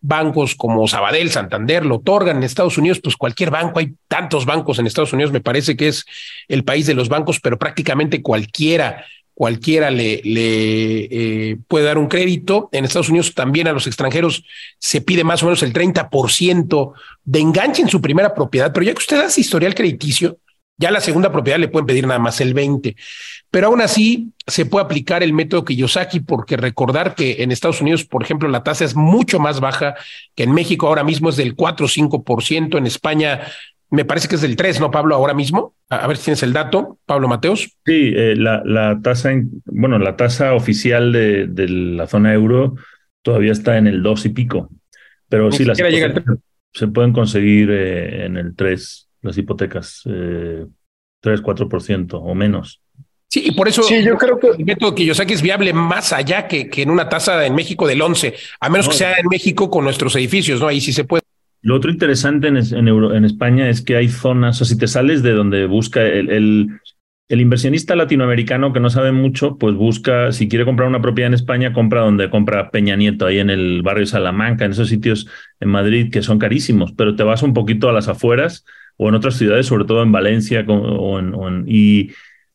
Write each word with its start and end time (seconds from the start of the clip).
Bancos 0.03 0.55
como 0.55 0.87
Sabadell, 0.89 1.31
Santander 1.31 1.85
lo 1.85 1.97
otorgan 1.97 2.39
en 2.39 2.43
Estados 2.43 2.79
Unidos, 2.79 3.01
pues 3.03 3.17
cualquier 3.17 3.51
banco, 3.51 3.81
hay 3.81 3.95
tantos 4.09 4.47
bancos 4.47 4.79
en 4.79 4.87
Estados 4.87 5.13
Unidos, 5.13 5.33
me 5.33 5.41
parece 5.41 5.77
que 5.77 5.89
es 5.89 6.07
el 6.49 6.65
país 6.65 6.87
de 6.87 6.95
los 6.95 7.11
bancos, 7.11 7.39
pero 7.41 7.59
prácticamente 7.59 8.23
cualquiera 8.23 9.05
cualquiera 9.41 9.91
le, 9.91 10.21
eh, 10.23 11.57
puede 11.67 11.87
dar 11.87 11.97
un 11.97 12.09
crédito. 12.09 12.69
En 12.73 12.85
Estados 12.85 13.09
Unidos 13.09 13.35
también 13.35 13.69
a 13.69 13.73
los 13.73 13.87
extranjeros 13.87 14.45
se 14.79 15.01
pide 15.01 15.25
más 15.25 15.43
o 15.43 15.47
menos 15.47 15.63
el 15.63 15.73
30% 15.73 16.93
de 17.25 17.41
enganche 17.41 17.81
en 17.81 17.89
su 17.89 18.03
primera 18.03 18.35
propiedad, 18.35 18.71
pero 18.71 18.85
ya 18.85 18.93
que 18.93 18.99
usted 18.99 19.19
hace 19.19 19.41
historial 19.41 19.75
crediticio, 19.75 20.37
ya 20.77 20.91
la 20.91 21.01
segunda 21.01 21.33
propiedad 21.33 21.59
le 21.59 21.69
pueden 21.69 21.87
pedir 21.87 22.07
nada 22.07 22.21
más 22.21 22.39
el 22.43 22.53
20. 22.53 22.97
Pero 23.51 23.69
aún 23.69 23.81
así 23.81 24.29
se 24.47 24.67
puede 24.67 24.85
aplicar 24.85 25.23
el 25.23 25.33
método 25.33 25.65
Kiyosaki 25.65 26.21
porque 26.21 26.59
recordar 26.59 27.15
que 27.15 27.43
en 27.43 27.51
Estados 27.51 27.81
Unidos, 27.81 28.05
por 28.05 28.23
ejemplo, 28.23 28.47
la 28.47 28.63
tasa 28.63 28.85
es 28.85 28.95
mucho 28.95 29.39
más 29.39 29.61
baja 29.61 29.95
que 30.35 30.43
en 30.43 30.53
México, 30.53 30.87
ahora 30.87 31.03
mismo 31.03 31.31
es 31.31 31.37
del 31.37 31.55
4 31.55 31.87
o 31.87 31.89
5%, 31.89 32.77
en 32.77 32.87
España 32.87 33.41
me 33.91 34.05
parece 34.05 34.29
que 34.29 34.37
es 34.37 34.41
del 34.41 34.57
3, 34.57 34.81
¿no, 34.81 34.91
Pablo? 34.91 35.15
Ahora 35.15 35.35
mismo. 35.35 35.75
A, 35.89 36.07
ver 36.07 36.17
si 36.17 36.25
tienes 36.25 36.43
el 36.43 36.53
dato, 36.53 36.99
Pablo 37.07 37.29
Mateos. 37.29 37.77
Sí, 37.85 38.13
eh, 38.15 38.35
la, 38.37 38.63
la, 38.65 39.01
tasa, 39.03 39.33
bueno, 39.67 39.99
la 39.99 40.17
tasa 40.17 40.55
oficial 40.55 41.13
de, 41.13 41.47
de, 41.47 41.69
la 41.69 42.07
zona 42.07 42.33
euro 42.33 42.77
todavía 43.23 43.53
está 43.53 43.77
en 43.77 43.87
el 43.87 44.03
2 44.03 44.27
y 44.27 44.29
pico. 44.31 44.71
Pero 45.29 45.51
sí, 45.53 45.65
las 45.65 45.79
se 46.73 46.87
pueden 46.89 47.13
conseguir 47.13 47.71
eh, 47.71 48.27
en 48.27 48.37
el 48.37 48.55
3, 48.55 49.09
las 49.23 49.37
hipotecas, 49.37 50.03
eh, 50.07 50.67
3, 51.21 51.43
4% 51.43 52.21
o 52.23 52.35
menos. 52.35 52.81
Sí, 53.29 53.43
y 53.47 53.53
por 53.53 53.69
eso 53.69 53.83
sí, 53.83 54.03
yo 54.03 54.17
creo 54.17 54.39
que 54.39 54.49
el 54.49 54.65
método 54.65 54.95
que 54.95 55.09
es 55.09 55.43
viable 55.43 55.73
más 55.73 56.13
allá 56.13 56.49
que, 56.49 56.69
que 56.69 56.83
en 56.83 56.91
una 56.91 57.09
tasa 57.09 57.47
en 57.47 57.55
México 57.55 57.87
del 57.87 58.03
11, 58.03 58.35
a 58.59 58.69
menos 58.69 58.89
que 58.89 58.95
sea 58.95 59.19
en 59.19 59.27
México 59.29 59.71
con 59.71 59.85
nuestros 59.85 60.17
edificios, 60.17 60.61
¿no? 60.61 60.67
Ahí 60.67 60.81
sí 60.81 60.93
se 60.93 61.05
puede. 61.05 61.23
Lo 61.63 61.77
otro 61.77 61.91
interesante 61.91 62.49
en, 62.49 62.57
en, 62.57 63.25
España 63.25 63.69
es 63.69 63.83
que 63.83 63.97
hay 63.97 64.09
zonas, 64.09 64.61
o 64.63 64.65
si 64.65 64.79
te 64.79 64.87
sales 64.87 65.23
de 65.23 65.33
donde 65.33 65.67
busca 65.67 66.03
el, 66.03 66.31
el, 67.29 67.41
inversionista 67.41 67.95
latinoamericano 67.95 68.73
que 68.73 68.81
no 68.81 68.91
sabe 68.91 69.13
mucho, 69.13 69.57
pues 69.59 69.75
busca, 69.75 70.33
si 70.33 70.49
quiere 70.49 70.65
comprar 70.65 70.89
una 70.89 71.03
propiedad 71.03 71.29
en 71.29 71.35
España, 71.35 71.73
compra 71.73 72.01
donde 72.01 72.31
compra 72.31 72.71
Peña 72.71 72.97
Nieto, 72.97 73.27
ahí 73.27 73.39
en 73.39 73.51
el 73.51 73.83
barrio 73.83 74.07
Salamanca, 74.07 74.65
en 74.65 74.73
esos 74.73 74.89
sitios 74.89 75.29
en 75.61 75.69
Madrid 75.69 76.11
que 76.11 76.23
son 76.23 76.39
carísimos, 76.39 76.93
pero 76.93 77.15
te 77.15 77.23
vas 77.23 77.43
un 77.43 77.55
poquito 77.55 77.89
a 77.89 77.93
las 77.93 78.09
afueras 78.09 78.65
o 78.97 79.09
en 79.09 79.15
otras 79.15 79.37
ciudades, 79.37 79.67
sobre 79.67 79.85
todo 79.85 80.03
en 80.03 80.13
Valencia 80.13 80.65
o 80.67 81.19
en, 81.19 81.65
y 81.67 82.11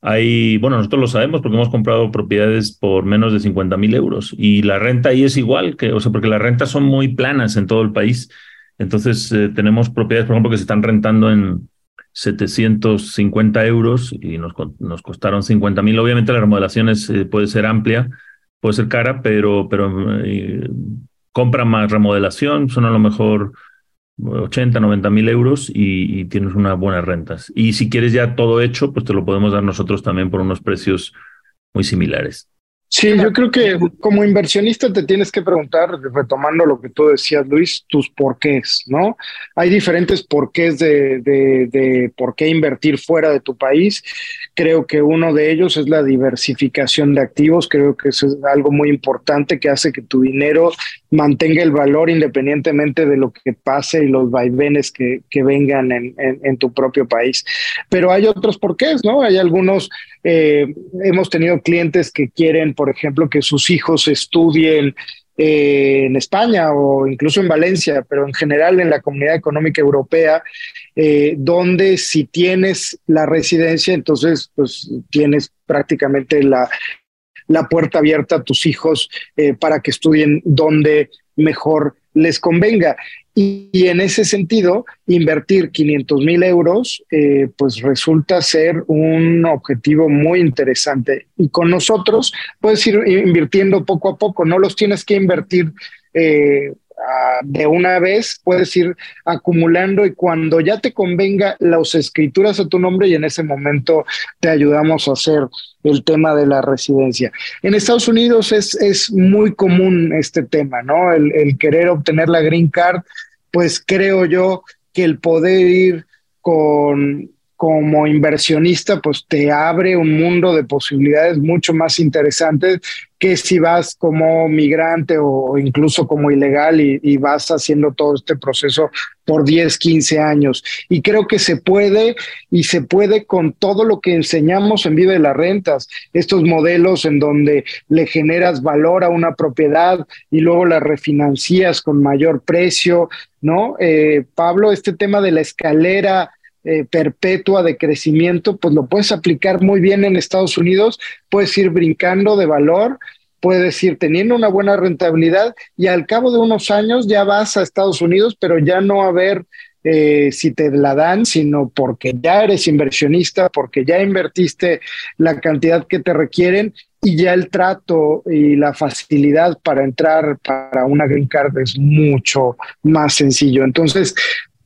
hay, 0.07 0.57
bueno, 0.57 0.77
nosotros 0.77 1.01
lo 1.01 1.07
sabemos 1.07 1.41
porque 1.41 1.55
hemos 1.55 1.69
comprado 1.69 2.11
propiedades 2.11 2.71
por 2.71 3.05
menos 3.05 3.33
de 3.33 3.39
50 3.39 3.75
mil 3.75 3.95
euros 3.95 4.35
y 4.37 4.61
la 4.61 4.77
renta 4.77 5.09
ahí 5.09 5.23
es 5.23 5.35
igual, 5.35 5.77
que, 5.77 5.93
o 5.93 5.99
sea, 5.99 6.11
porque 6.11 6.27
las 6.27 6.39
rentas 6.39 6.69
son 6.69 6.83
muy 6.83 7.15
planas 7.15 7.57
en 7.57 7.65
todo 7.65 7.81
el 7.81 7.91
país 7.91 8.29
entonces, 8.77 9.31
eh, 9.31 9.49
tenemos 9.49 9.89
propiedades, 9.89 10.27
por 10.27 10.35
ejemplo, 10.35 10.51
que 10.51 10.57
se 10.57 10.63
están 10.63 10.83
rentando 10.83 11.31
en 11.31 11.69
750 12.11 13.65
euros 13.65 14.15
y 14.21 14.37
nos, 14.37 14.53
nos 14.79 15.01
costaron 15.01 15.43
50 15.43 15.81
mil. 15.81 15.99
Obviamente, 15.99 16.33
la 16.33 16.41
remodelación 16.41 16.89
es, 16.89 17.09
eh, 17.09 17.25
puede 17.25 17.47
ser 17.47 17.65
amplia, 17.65 18.09
puede 18.59 18.73
ser 18.73 18.87
cara, 18.87 19.21
pero, 19.21 19.67
pero 19.69 20.19
eh, 20.23 20.69
compra 21.31 21.65
más 21.65 21.91
remodelación, 21.91 22.69
son 22.69 22.85
a 22.85 22.89
lo 22.89 22.99
mejor 22.99 23.53
80, 24.17 24.79
90 24.79 25.09
mil 25.09 25.27
euros 25.27 25.69
y, 25.69 26.21
y, 26.21 26.25
tienes 26.25 26.55
unas 26.55 26.77
buenas 26.77 27.03
rentas. 27.03 27.51
Y 27.55 27.73
si 27.73 27.89
quieres 27.89 28.13
ya 28.13 28.35
todo 28.35 28.61
hecho, 28.61 28.93
pues 28.93 29.05
te 29.05 29.13
lo 29.13 29.25
podemos 29.25 29.51
dar 29.51 29.63
nosotros 29.63 30.03
también 30.03 30.29
por 30.29 30.39
unos 30.39 30.61
precios 30.61 31.13
muy 31.73 31.83
similares. 31.83 32.49
Sí, 32.87 33.17
yo 33.17 33.33
creo 33.33 33.51
que 33.51 33.77
como 33.99 34.23
inversionista 34.23 34.93
te 34.93 35.03
tienes 35.03 35.31
que 35.31 35.41
preguntar, 35.41 35.89
retomando 36.13 36.65
lo 36.65 36.79
que 36.79 36.89
tú 36.89 37.07
decías, 37.07 37.45
Luis, 37.47 37.83
tus 37.87 38.09
porqués, 38.09 38.83
¿no? 38.85 39.17
Hay 39.55 39.69
diferentes 39.69 40.23
porqués 40.23 40.77
de, 40.77 41.19
de, 41.19 42.11
por 42.15 42.35
qué 42.35 42.47
invertir 42.47 42.99
fuera 42.99 43.31
de 43.31 43.39
tu 43.39 43.57
país. 43.57 44.03
Creo 44.53 44.85
que 44.85 45.01
uno 45.01 45.33
de 45.33 45.51
ellos 45.51 45.77
es 45.77 45.89
la 45.89 46.03
diversificación 46.03 47.15
de 47.15 47.21
activos. 47.21 47.67
Creo 47.67 47.97
que 47.97 48.09
eso 48.09 48.27
es 48.27 48.37
algo 48.45 48.71
muy 48.71 48.89
importante 48.89 49.59
que 49.59 49.69
hace 49.69 49.91
que 49.91 50.01
tu 50.01 50.21
dinero 50.21 50.71
mantenga 51.11 51.63
el 51.63 51.71
valor 51.71 52.09
independientemente 52.09 53.05
de 53.05 53.17
lo 53.17 53.31
que 53.31 53.53
pase 53.53 54.03
y 54.03 54.07
los 54.07 54.29
vaivenes 54.29 54.91
que, 54.91 55.21
que 55.29 55.43
vengan 55.43 55.91
en, 55.91 56.15
en, 56.17 56.57
tu 56.57 56.73
propio 56.73 57.07
país. 57.07 57.43
Pero 57.89 58.11
hay 58.11 58.27
otros 58.27 58.57
porqués, 58.57 59.03
¿no? 59.03 59.21
Hay 59.21 59.37
algunos, 59.37 59.89
eh, 60.27 60.65
hemos 61.03 61.29
tenido 61.29 61.61
clientes 61.61 62.11
que 62.11 62.29
quieren, 62.29 62.73
por 62.73 62.89
ejemplo, 62.89 63.29
que 63.29 63.43
sus 63.43 63.69
hijos 63.69 64.07
estudien 64.07 64.95
eh, 65.37 66.05
en 66.07 66.15
España 66.15 66.73
o 66.73 67.05
incluso 67.05 67.41
en 67.41 67.47
Valencia, 67.47 68.03
pero 68.09 68.25
en 68.25 68.33
general 68.33 68.79
en 68.79 68.89
la 68.89 69.01
Comunidad 69.01 69.35
Económica 69.35 69.81
Europea, 69.81 70.41
eh, 70.95 71.35
donde 71.37 71.99
si 71.99 72.23
tienes 72.23 72.99
la 73.05 73.27
residencia, 73.27 73.93
entonces 73.93 74.49
pues 74.55 74.89
tienes 75.11 75.51
prácticamente 75.67 76.41
la, 76.41 76.71
la 77.47 77.69
puerta 77.69 77.99
abierta 77.99 78.37
a 78.37 78.43
tus 78.43 78.65
hijos 78.65 79.07
para 79.59 79.79
que 79.81 79.91
estudien 79.91 80.41
donde 80.43 81.11
mejor 81.35 81.97
les 82.15 82.39
convenga. 82.39 82.95
Y, 83.35 83.87
en 83.87 83.99
ese 83.99 84.23
sentido, 84.23 84.85
invertir 85.05 85.69
500 85.69 86.21
mil 86.21 86.41
euros, 86.41 87.03
eh, 87.11 87.49
pues 87.57 87.81
resulta 87.81 88.41
ser 88.41 88.83
un 88.87 89.45
objetivo 89.45 90.09
muy 90.09 90.39
interesante. 90.39 91.27
Y 91.37 91.49
con 91.49 91.69
nosotros 91.69 92.33
puedes 92.61 92.87
ir 92.87 92.97
invirtiendo 93.05 93.85
poco 93.85 94.09
a 94.09 94.17
poco, 94.17 94.45
no 94.45 94.57
los 94.57 94.75
tienes 94.75 95.03
que 95.03 95.15
invertir 95.15 95.73
eh, 96.13 96.71
de 97.43 97.67
una 97.67 97.99
vez, 97.99 98.39
puedes 98.43 98.75
ir 98.75 98.95
acumulando 99.25 100.05
y 100.05 100.13
cuando 100.13 100.59
ya 100.59 100.79
te 100.79 100.93
convenga, 100.93 101.55
las 101.59 101.95
escrituras 101.95 102.59
a 102.59 102.67
tu 102.67 102.79
nombre 102.79 103.07
y 103.07 103.15
en 103.15 103.23
ese 103.23 103.43
momento 103.43 104.05
te 104.39 104.49
ayudamos 104.49 105.07
a 105.07 105.13
hacer 105.13 105.47
el 105.83 106.03
tema 106.03 106.35
de 106.35 106.47
la 106.47 106.61
residencia. 106.61 107.31
En 107.61 107.73
Estados 107.73 108.07
Unidos 108.07 108.51
es, 108.51 108.75
es 108.75 109.11
muy 109.11 109.53
común 109.53 110.13
este 110.13 110.43
tema, 110.43 110.81
¿no? 110.81 111.13
El 111.13 111.57
querer 111.57 111.89
obtener 111.89 112.29
la 112.29 112.41
green 112.41 112.69
card, 112.69 113.01
pues 113.51 113.83
creo 113.85 114.25
yo 114.25 114.63
que 114.93 115.03
el 115.03 115.19
poder 115.19 115.67
ir 115.67 116.05
con, 116.41 117.29
como 117.65 118.05
inversionista, 118.05 119.01
pues 119.01 119.25
te 119.27 119.51
abre 119.51 119.97
un 119.97 120.21
mundo 120.21 120.55
de 120.55 120.63
posibilidades 120.63 121.39
mucho 121.39 121.73
más 121.73 121.97
interesantes 121.97 122.79
que 123.17 123.35
si 123.37 123.57
vas 123.57 123.95
como 123.95 124.47
migrante 124.47 125.17
o 125.17 125.57
incluso 125.57 126.05
como 126.05 126.29
ilegal 126.29 126.79
y, 126.79 127.17
vas 127.17 127.47
haciendo 127.49 127.91
todo 127.91 128.13
este 128.13 128.35
proceso 128.35 128.91
por 129.25 129.45
10, 129.45 129.79
15 129.79 130.19
años. 130.19 130.63
Y 130.89 131.01
creo 131.01 131.25
que 131.25 131.39
se 131.39 131.57
puede 131.57 132.15
y 132.51 132.65
se 132.65 132.83
puede 132.83 133.25
con 133.25 133.53
todo 133.53 133.83
lo 133.83 133.99
que 133.99 134.13
enseñamos 134.13 134.85
en 134.85 134.93
Vive 134.93 135.13
de 135.13 135.19
las 135.19 135.35
Rentas, 135.35 135.87
estos 136.13 136.43
modelos 136.43 137.05
en 137.05 137.17
donde 137.17 137.63
le 137.87 138.05
generas 138.05 138.61
valor 138.61 139.03
a 139.03 139.09
una 139.09 139.33
propiedad 139.33 140.05
y 140.29 140.41
luego 140.41 140.65
la 140.65 140.79
refinancias 140.79 141.81
con 141.81 142.03
mayor 142.03 142.41
precio, 142.41 143.09
¿no? 143.41 143.75
Eh, 143.79 144.23
Pablo, 144.35 144.71
este 144.71 144.93
tema 144.93 145.19
de 145.19 145.31
la 145.31 145.41
escalera 145.41 146.29
eh, 146.65 146.83
perpetua 146.83 147.63
de 147.63 147.77
crecimiento, 147.77 148.57
pues 148.57 148.73
lo 148.73 148.87
puedes 148.87 149.11
aplicar 149.11 149.61
muy 149.61 149.79
bien 149.79 150.03
en 150.03 150.15
Estados 150.15 150.57
Unidos, 150.57 150.99
puedes 151.29 151.55
ir 151.57 151.69
brincando 151.69 152.35
de 152.35 152.47
valor, 152.47 152.97
puedes 153.39 153.83
ir 153.83 153.99
teniendo 153.99 154.35
una 154.35 154.47
buena 154.47 154.75
rentabilidad 154.75 155.53
y 155.77 155.85
al 155.85 156.07
cabo 156.07 156.31
de 156.31 156.39
unos 156.39 156.71
años 156.71 157.07
ya 157.07 157.23
vas 157.23 157.55
a 157.55 157.61
Estados 157.61 158.01
Unidos, 158.01 158.35
pero 158.39 158.57
ya 158.57 158.81
no 158.81 159.03
a 159.03 159.11
ver 159.11 159.45
eh, 159.83 160.31
si 160.31 160.51
te 160.51 160.71
la 160.71 160.95
dan, 160.95 161.27
sino 161.27 161.69
porque 161.69 162.15
ya 162.19 162.43
eres 162.43 162.67
inversionista, 162.67 163.49
porque 163.49 163.85
ya 163.85 164.01
invertiste 164.01 164.81
la 165.19 165.39
cantidad 165.39 165.85
que 165.85 165.99
te 165.99 166.11
requieren 166.11 166.73
y 167.03 167.15
ya 167.15 167.35
el 167.35 167.51
trato 167.51 168.23
y 168.25 168.55
la 168.55 168.73
facilidad 168.73 169.59
para 169.61 169.83
entrar 169.83 170.39
para 170.39 170.85
una 170.85 171.05
green 171.05 171.27
card 171.27 171.55
es 171.59 171.77
mucho 171.77 172.57
más 172.81 173.13
sencillo. 173.13 173.63
Entonces, 173.63 174.15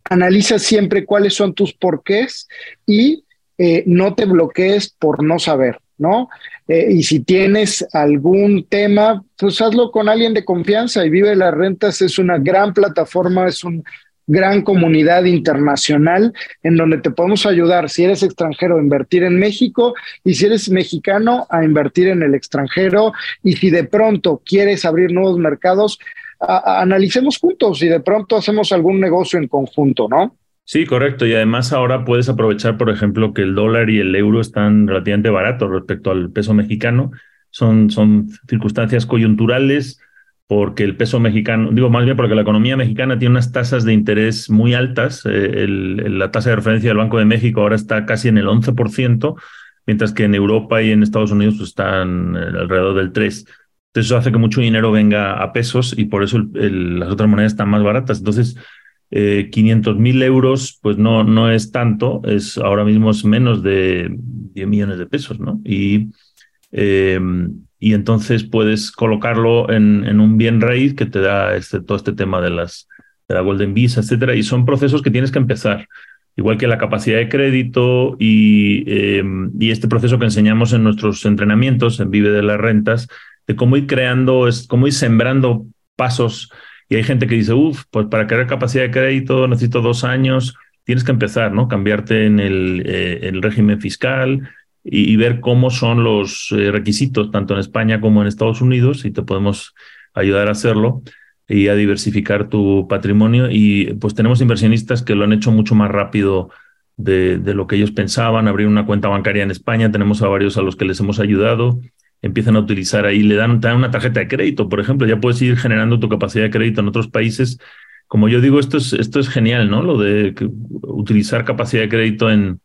analiza 0.05 0.59
siempre 0.59 1.05
cuáles 1.05 1.33
son 1.33 1.53
tus 1.53 1.73
porqués 1.73 2.47
y 2.85 3.23
eh, 3.57 3.83
no 3.85 4.15
te 4.15 4.25
bloquees 4.25 4.89
por 4.89 5.23
no 5.23 5.39
saber, 5.39 5.79
¿no? 5.97 6.29
Eh, 6.67 6.87
y 6.91 7.03
si 7.03 7.19
tienes 7.19 7.85
algún 7.93 8.65
tema, 8.67 9.23
pues 9.37 9.61
hazlo 9.61 9.91
con 9.91 10.07
alguien 10.07 10.33
de 10.33 10.45
confianza 10.45 11.05
y 11.05 11.09
Vive 11.09 11.35
las 11.35 11.53
Rentas 11.53 12.01
es 12.01 12.19
una 12.19 12.37
gran 12.37 12.73
plataforma, 12.73 13.47
es 13.47 13.63
una 13.63 13.83
gran 14.29 14.61
comunidad 14.61 15.25
internacional 15.25 16.33
en 16.61 16.77
donde 16.77 16.99
te 16.99 17.09
podemos 17.09 17.47
ayudar 17.47 17.89
si 17.89 18.03
eres 18.03 18.21
extranjero 18.21 18.77
a 18.77 18.81
invertir 18.81 19.23
en 19.23 19.39
México 19.39 19.95
y 20.23 20.35
si 20.35 20.45
eres 20.45 20.69
mexicano 20.69 21.47
a 21.49 21.65
invertir 21.65 22.09
en 22.09 22.21
el 22.21 22.35
extranjero 22.35 23.11
y 23.43 23.53
si 23.53 23.71
de 23.71 23.85
pronto 23.85 24.41
quieres 24.45 24.85
abrir 24.85 25.11
nuevos 25.11 25.39
mercados, 25.39 25.99
analicemos 26.39 27.37
juntos 27.37 27.81
y 27.83 27.87
de 27.87 27.99
pronto 27.99 28.37
hacemos 28.37 28.71
algún 28.71 28.99
negocio 28.99 29.39
en 29.39 29.47
conjunto, 29.47 30.07
¿no? 30.09 30.35
Sí, 30.63 30.85
correcto. 30.85 31.25
Y 31.25 31.33
además 31.33 31.73
ahora 31.73 32.05
puedes 32.05 32.29
aprovechar, 32.29 32.77
por 32.77 32.89
ejemplo, 32.91 33.33
que 33.33 33.41
el 33.41 33.55
dólar 33.55 33.89
y 33.89 33.99
el 33.99 34.15
euro 34.15 34.39
están 34.39 34.87
relativamente 34.87 35.29
baratos 35.29 35.71
respecto 35.71 36.11
al 36.11 36.31
peso 36.31 36.53
mexicano. 36.53 37.11
Son, 37.49 37.89
son 37.89 38.29
circunstancias 38.47 39.07
coyunturales 39.07 39.99
porque 40.45 40.83
el 40.83 40.95
peso 40.95 41.19
mexicano, 41.19 41.69
digo 41.71 41.89
más 41.89 42.05
bien 42.05 42.17
porque 42.17 42.35
la 42.35 42.41
economía 42.41 42.77
mexicana 42.77 43.19
tiene 43.19 43.33
unas 43.33 43.51
tasas 43.51 43.83
de 43.83 43.93
interés 43.93 44.49
muy 44.49 44.73
altas. 44.73 45.23
Eh, 45.25 45.65
la 45.67 46.31
tasa 46.31 46.51
de 46.51 46.55
referencia 46.55 46.89
del 46.89 46.97
Banco 46.97 47.17
de 47.17 47.25
México 47.25 47.61
ahora 47.61 47.75
está 47.75 48.05
casi 48.05 48.29
en 48.29 48.37
el 48.37 48.47
11%, 48.47 49.35
mientras 49.85 50.11
que 50.11 50.23
en 50.23 50.35
Europa 50.35 50.81
y 50.81 50.91
en 50.91 51.03
Estados 51.03 51.31
Unidos 51.31 51.55
pues, 51.57 51.69
están 51.69 52.35
eh, 52.35 52.39
alrededor 52.39 52.95
del 52.95 53.11
3%. 53.11 53.47
Entonces 53.89 54.07
eso 54.07 54.17
hace 54.17 54.31
que 54.31 54.37
mucho 54.37 54.61
dinero 54.61 54.91
venga 54.91 55.41
a 55.41 55.51
pesos 55.51 55.95
y 55.97 56.05
por 56.05 56.23
eso 56.23 56.39
las 56.53 57.09
otras 57.09 57.27
monedas 57.27 57.53
están 57.53 57.69
más 57.69 57.83
baratas. 57.83 58.19
Entonces, 58.19 58.55
eh, 59.11 59.49
500 59.51 59.97
mil 59.97 60.21
euros, 60.21 60.77
pues 60.81 60.97
no, 60.97 61.23
no 61.23 61.49
es 61.49 61.71
tanto, 61.71 62.21
es 62.25 62.59
ahora 62.59 62.83
mismo 62.83 63.09
es 63.09 63.25
menos 63.25 63.63
de 63.63 64.07
10 64.11 64.67
millones 64.67 64.99
de 64.99 65.07
pesos, 65.07 65.39
¿no? 65.39 65.59
Y, 65.65 66.09
em, 66.71 67.63
y 67.79 67.93
entonces 67.93 68.43
puedes 68.43 68.91
colocarlo 68.91 69.71
en, 69.71 70.05
en, 70.05 70.19
un 70.19 70.37
bien 70.37 70.61
raíz 70.61 70.93
que 70.93 71.07
te 71.07 71.21
da 71.21 71.55
este, 71.55 71.79
todo 71.81 71.97
este 71.97 72.13
tema 72.13 72.41
de, 72.41 72.51
las, 72.51 72.87
de 73.27 73.33
la 73.35 73.41
Golden 73.41 73.73
Visa, 73.73 74.01
etcétera. 74.01 74.35
Y 74.35 74.43
son 74.43 74.65
procesos 74.65 75.01
que 75.01 75.09
tienes 75.09 75.31
que 75.31 75.39
empezar 75.39 75.87
igual 76.35 76.57
que 76.57 76.67
la 76.67 76.77
capacidad 76.77 77.17
de 77.17 77.29
crédito 77.29 78.15
y, 78.19 78.83
em, 78.87 79.51
y, 79.59 79.71
este 79.71 79.87
proceso 79.87 80.19
que 80.19 80.25
enseñamos 80.25 80.73
en 80.73 80.83
nuestros 80.83 81.25
entrenamientos 81.25 81.99
en 81.99 82.11
Vive 82.11 82.29
de 82.29 82.43
las 82.43 82.59
Rentas, 82.59 83.07
de 83.49 83.55
cómo 83.55 83.77
ir 83.77 83.87
creando, 83.87 84.47
cómo 84.67 84.85
ir 84.85 84.93
sembrando 84.93 85.65
pasos. 85.95 86.51
Y 86.87 86.97
hay 86.97 87.03
gente 87.03 87.25
que 87.25 87.33
dice, 87.33 87.53
uff, 87.53 87.85
pues 87.89 88.05
para 88.05 88.27
crear 88.27 88.45
capacidad 88.45 88.83
de 88.83 88.91
crédito 88.91 89.47
necesito 89.47 89.81
dos 89.81 90.03
años. 90.03 90.53
Tienes 90.83 91.03
que 91.03 91.09
empezar, 91.09 91.51
¿no? 91.51 91.67
Cambiarte 91.67 92.27
en 92.27 92.39
el, 92.39 92.83
eh, 92.85 93.21
el 93.23 93.41
régimen 93.41 93.81
fiscal 93.81 94.47
y, 94.83 95.15
ver 95.15 95.39
cómo 95.39 95.71
son 95.71 96.03
los 96.03 96.51
eh, 96.51 96.69
requisitos, 96.69 97.31
tanto 97.31 97.55
en 97.55 97.59
España 97.59 97.99
como 97.99 98.21
en 98.21 98.27
Estados 98.27 98.61
Unidos, 98.61 99.03
y 99.03 99.09
te 99.09 99.23
podemos 99.23 99.73
ayudar 100.13 100.47
a 100.47 100.51
hacerlo 100.51 101.01
y 101.47 101.69
a 101.69 101.75
diversificar 101.75 102.49
tu 102.49 102.87
patrimonio. 102.87 103.47
Y 103.49 103.95
pues 103.95 104.13
tenemos 104.13 104.41
inversionistas 104.41 105.01
que 105.01 105.15
lo 105.15 105.23
han 105.23 105.33
hecho 105.33 105.51
mucho 105.51 105.73
más 105.73 105.89
rápido 105.89 106.51
de, 106.97 107.39
de, 107.39 107.55
lo 107.55 107.65
que 107.65 107.77
ellos 107.77 107.91
pensaban, 107.91 108.47
abrir 108.47 108.67
una 108.67 108.85
cuenta 108.85 109.07
bancaria 109.07 109.41
en 109.41 109.49
España. 109.49 109.91
Tenemos 109.91 110.21
a 110.21 110.27
varios 110.27 110.55
a 110.57 110.61
los 110.61 110.75
que 110.75 110.85
les 110.85 110.99
hemos 110.99 111.19
ayudado 111.19 111.79
empiezan 112.21 112.55
a 112.55 112.59
utilizar 112.59 113.05
ahí, 113.05 113.23
le 113.23 113.35
dan, 113.35 113.61
una 113.75 113.91
tarjeta 113.91 114.19
de 114.19 114.27
crédito, 114.27 114.69
por 114.69 114.79
ejemplo, 114.79 115.07
ya 115.07 115.19
puedes 115.19 115.41
ir 115.41 115.57
generando 115.57 115.99
tu 115.99 116.09
capacidad 116.09 116.43
de 116.43 116.51
crédito 116.51 116.81
en 116.81 116.87
otros 116.87 117.07
países. 117.07 117.59
Como 118.07 118.27
yo 118.27 118.41
digo, 118.41 118.59
esto 118.59 118.77
es, 118.77 118.93
esto 118.93 119.19
es 119.19 119.29
genial, 119.29 119.69
¿no? 119.69 119.83
Lo 119.83 119.97
de 119.97 120.33
utilizar 120.81 121.45
capacidad 121.45 121.83
de 121.83 121.89
crédito 121.89 122.29
en, 122.31 122.59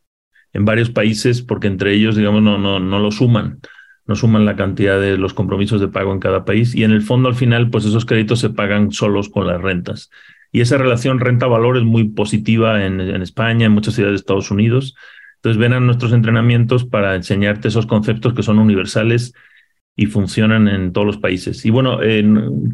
en 0.52 0.64
varios 0.64 0.90
países, 0.90 1.42
porque 1.42 1.66
entre 1.66 1.92
ellos, 1.94 2.16
digamos, 2.16 2.42
no, 2.42 2.58
no, 2.58 2.80
no 2.80 2.98
lo 2.98 3.10
suman, 3.10 3.60
no 4.06 4.16
suman 4.16 4.44
la 4.44 4.56
cantidad 4.56 5.00
de 5.00 5.18
los 5.18 5.34
compromisos 5.34 5.80
de 5.80 5.88
pago 5.88 6.12
en 6.12 6.20
cada 6.20 6.44
país. 6.44 6.74
Y 6.74 6.84
en 6.84 6.92
el 6.92 7.02
fondo, 7.02 7.28
al 7.28 7.34
final, 7.34 7.70
pues 7.70 7.84
esos 7.84 8.06
créditos 8.06 8.40
se 8.40 8.50
pagan 8.50 8.90
solos 8.90 9.28
con 9.28 9.46
las 9.46 9.60
rentas. 9.60 10.10
Y 10.50 10.60
esa 10.60 10.78
relación 10.78 11.20
renta-valor 11.20 11.76
es 11.76 11.84
muy 11.84 12.04
positiva 12.10 12.84
en, 12.84 13.00
en 13.00 13.22
España, 13.22 13.66
en 13.66 13.72
muchas 13.72 13.94
ciudades 13.94 14.14
de 14.14 14.22
Estados 14.22 14.50
Unidos. 14.50 14.94
Entonces 15.44 15.60
ven 15.60 15.74
a 15.74 15.80
nuestros 15.80 16.14
entrenamientos 16.14 16.86
para 16.86 17.14
enseñarte 17.14 17.68
esos 17.68 17.84
conceptos 17.84 18.32
que 18.32 18.42
son 18.42 18.58
universales 18.58 19.34
y 19.94 20.06
funcionan 20.06 20.68
en 20.68 20.94
todos 20.94 21.06
los 21.06 21.18
países. 21.18 21.66
Y 21.66 21.70
bueno, 21.70 21.98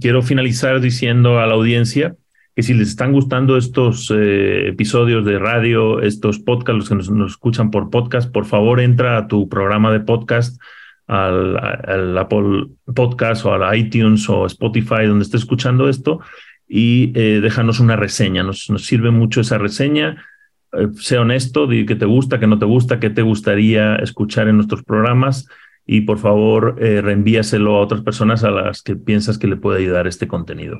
quiero 0.00 0.22
finalizar 0.22 0.80
diciendo 0.80 1.40
a 1.40 1.48
la 1.48 1.54
audiencia 1.54 2.14
que 2.54 2.62
si 2.62 2.74
les 2.74 2.90
están 2.90 3.12
gustando 3.12 3.56
estos 3.56 4.12
eh, 4.14 4.68
episodios 4.68 5.24
de 5.24 5.40
radio, 5.40 6.00
estos 6.00 6.38
podcasts, 6.38 6.78
los 6.78 6.88
que 6.88 7.12
nos, 7.12 7.32
escuchan 7.32 7.72
por 7.72 7.90
podcast, 7.90 8.30
por 8.30 8.46
favor 8.46 8.78
entra 8.78 9.18
a 9.18 9.26
tu 9.26 9.48
programa 9.48 9.90
de 9.90 9.98
podcast, 9.98 10.60
al, 11.08 12.16
Apple 12.16 12.68
Podcast 12.94 13.44
o 13.46 13.52
al 13.52 13.76
iTunes 13.76 14.28
o 14.28 14.46
Spotify, 14.46 15.06
donde 15.06 15.24
esté 15.24 15.38
escuchando 15.38 15.88
esto, 15.88 16.20
y 16.68 17.10
eh, 17.16 17.40
déjanos 17.42 17.80
una 17.80 17.96
reseña. 17.96 18.44
Nos, 18.44 18.70
nos 18.70 18.86
sirve 18.86 19.10
mucho 19.10 19.40
esa 19.40 19.58
reseña 19.58 20.24
eh, 20.72 20.88
sé 20.98 21.18
honesto, 21.18 21.66
di 21.66 21.86
que 21.86 21.96
te 21.96 22.06
gusta, 22.06 22.38
que 22.38 22.46
no 22.46 22.58
te 22.58 22.66
gusta, 22.66 23.00
qué 23.00 23.10
te 23.10 23.22
gustaría 23.22 23.96
escuchar 23.96 24.48
en 24.48 24.56
nuestros 24.56 24.82
programas 24.82 25.46
y 25.86 26.02
por 26.02 26.18
favor 26.18 26.76
eh, 26.80 27.00
reenvíaselo 27.00 27.76
a 27.76 27.80
otras 27.80 28.02
personas 28.02 28.44
a 28.44 28.50
las 28.50 28.82
que 28.82 28.96
piensas 28.96 29.38
que 29.38 29.46
le 29.46 29.56
puede 29.56 29.80
ayudar 29.80 30.06
este 30.06 30.28
contenido. 30.28 30.78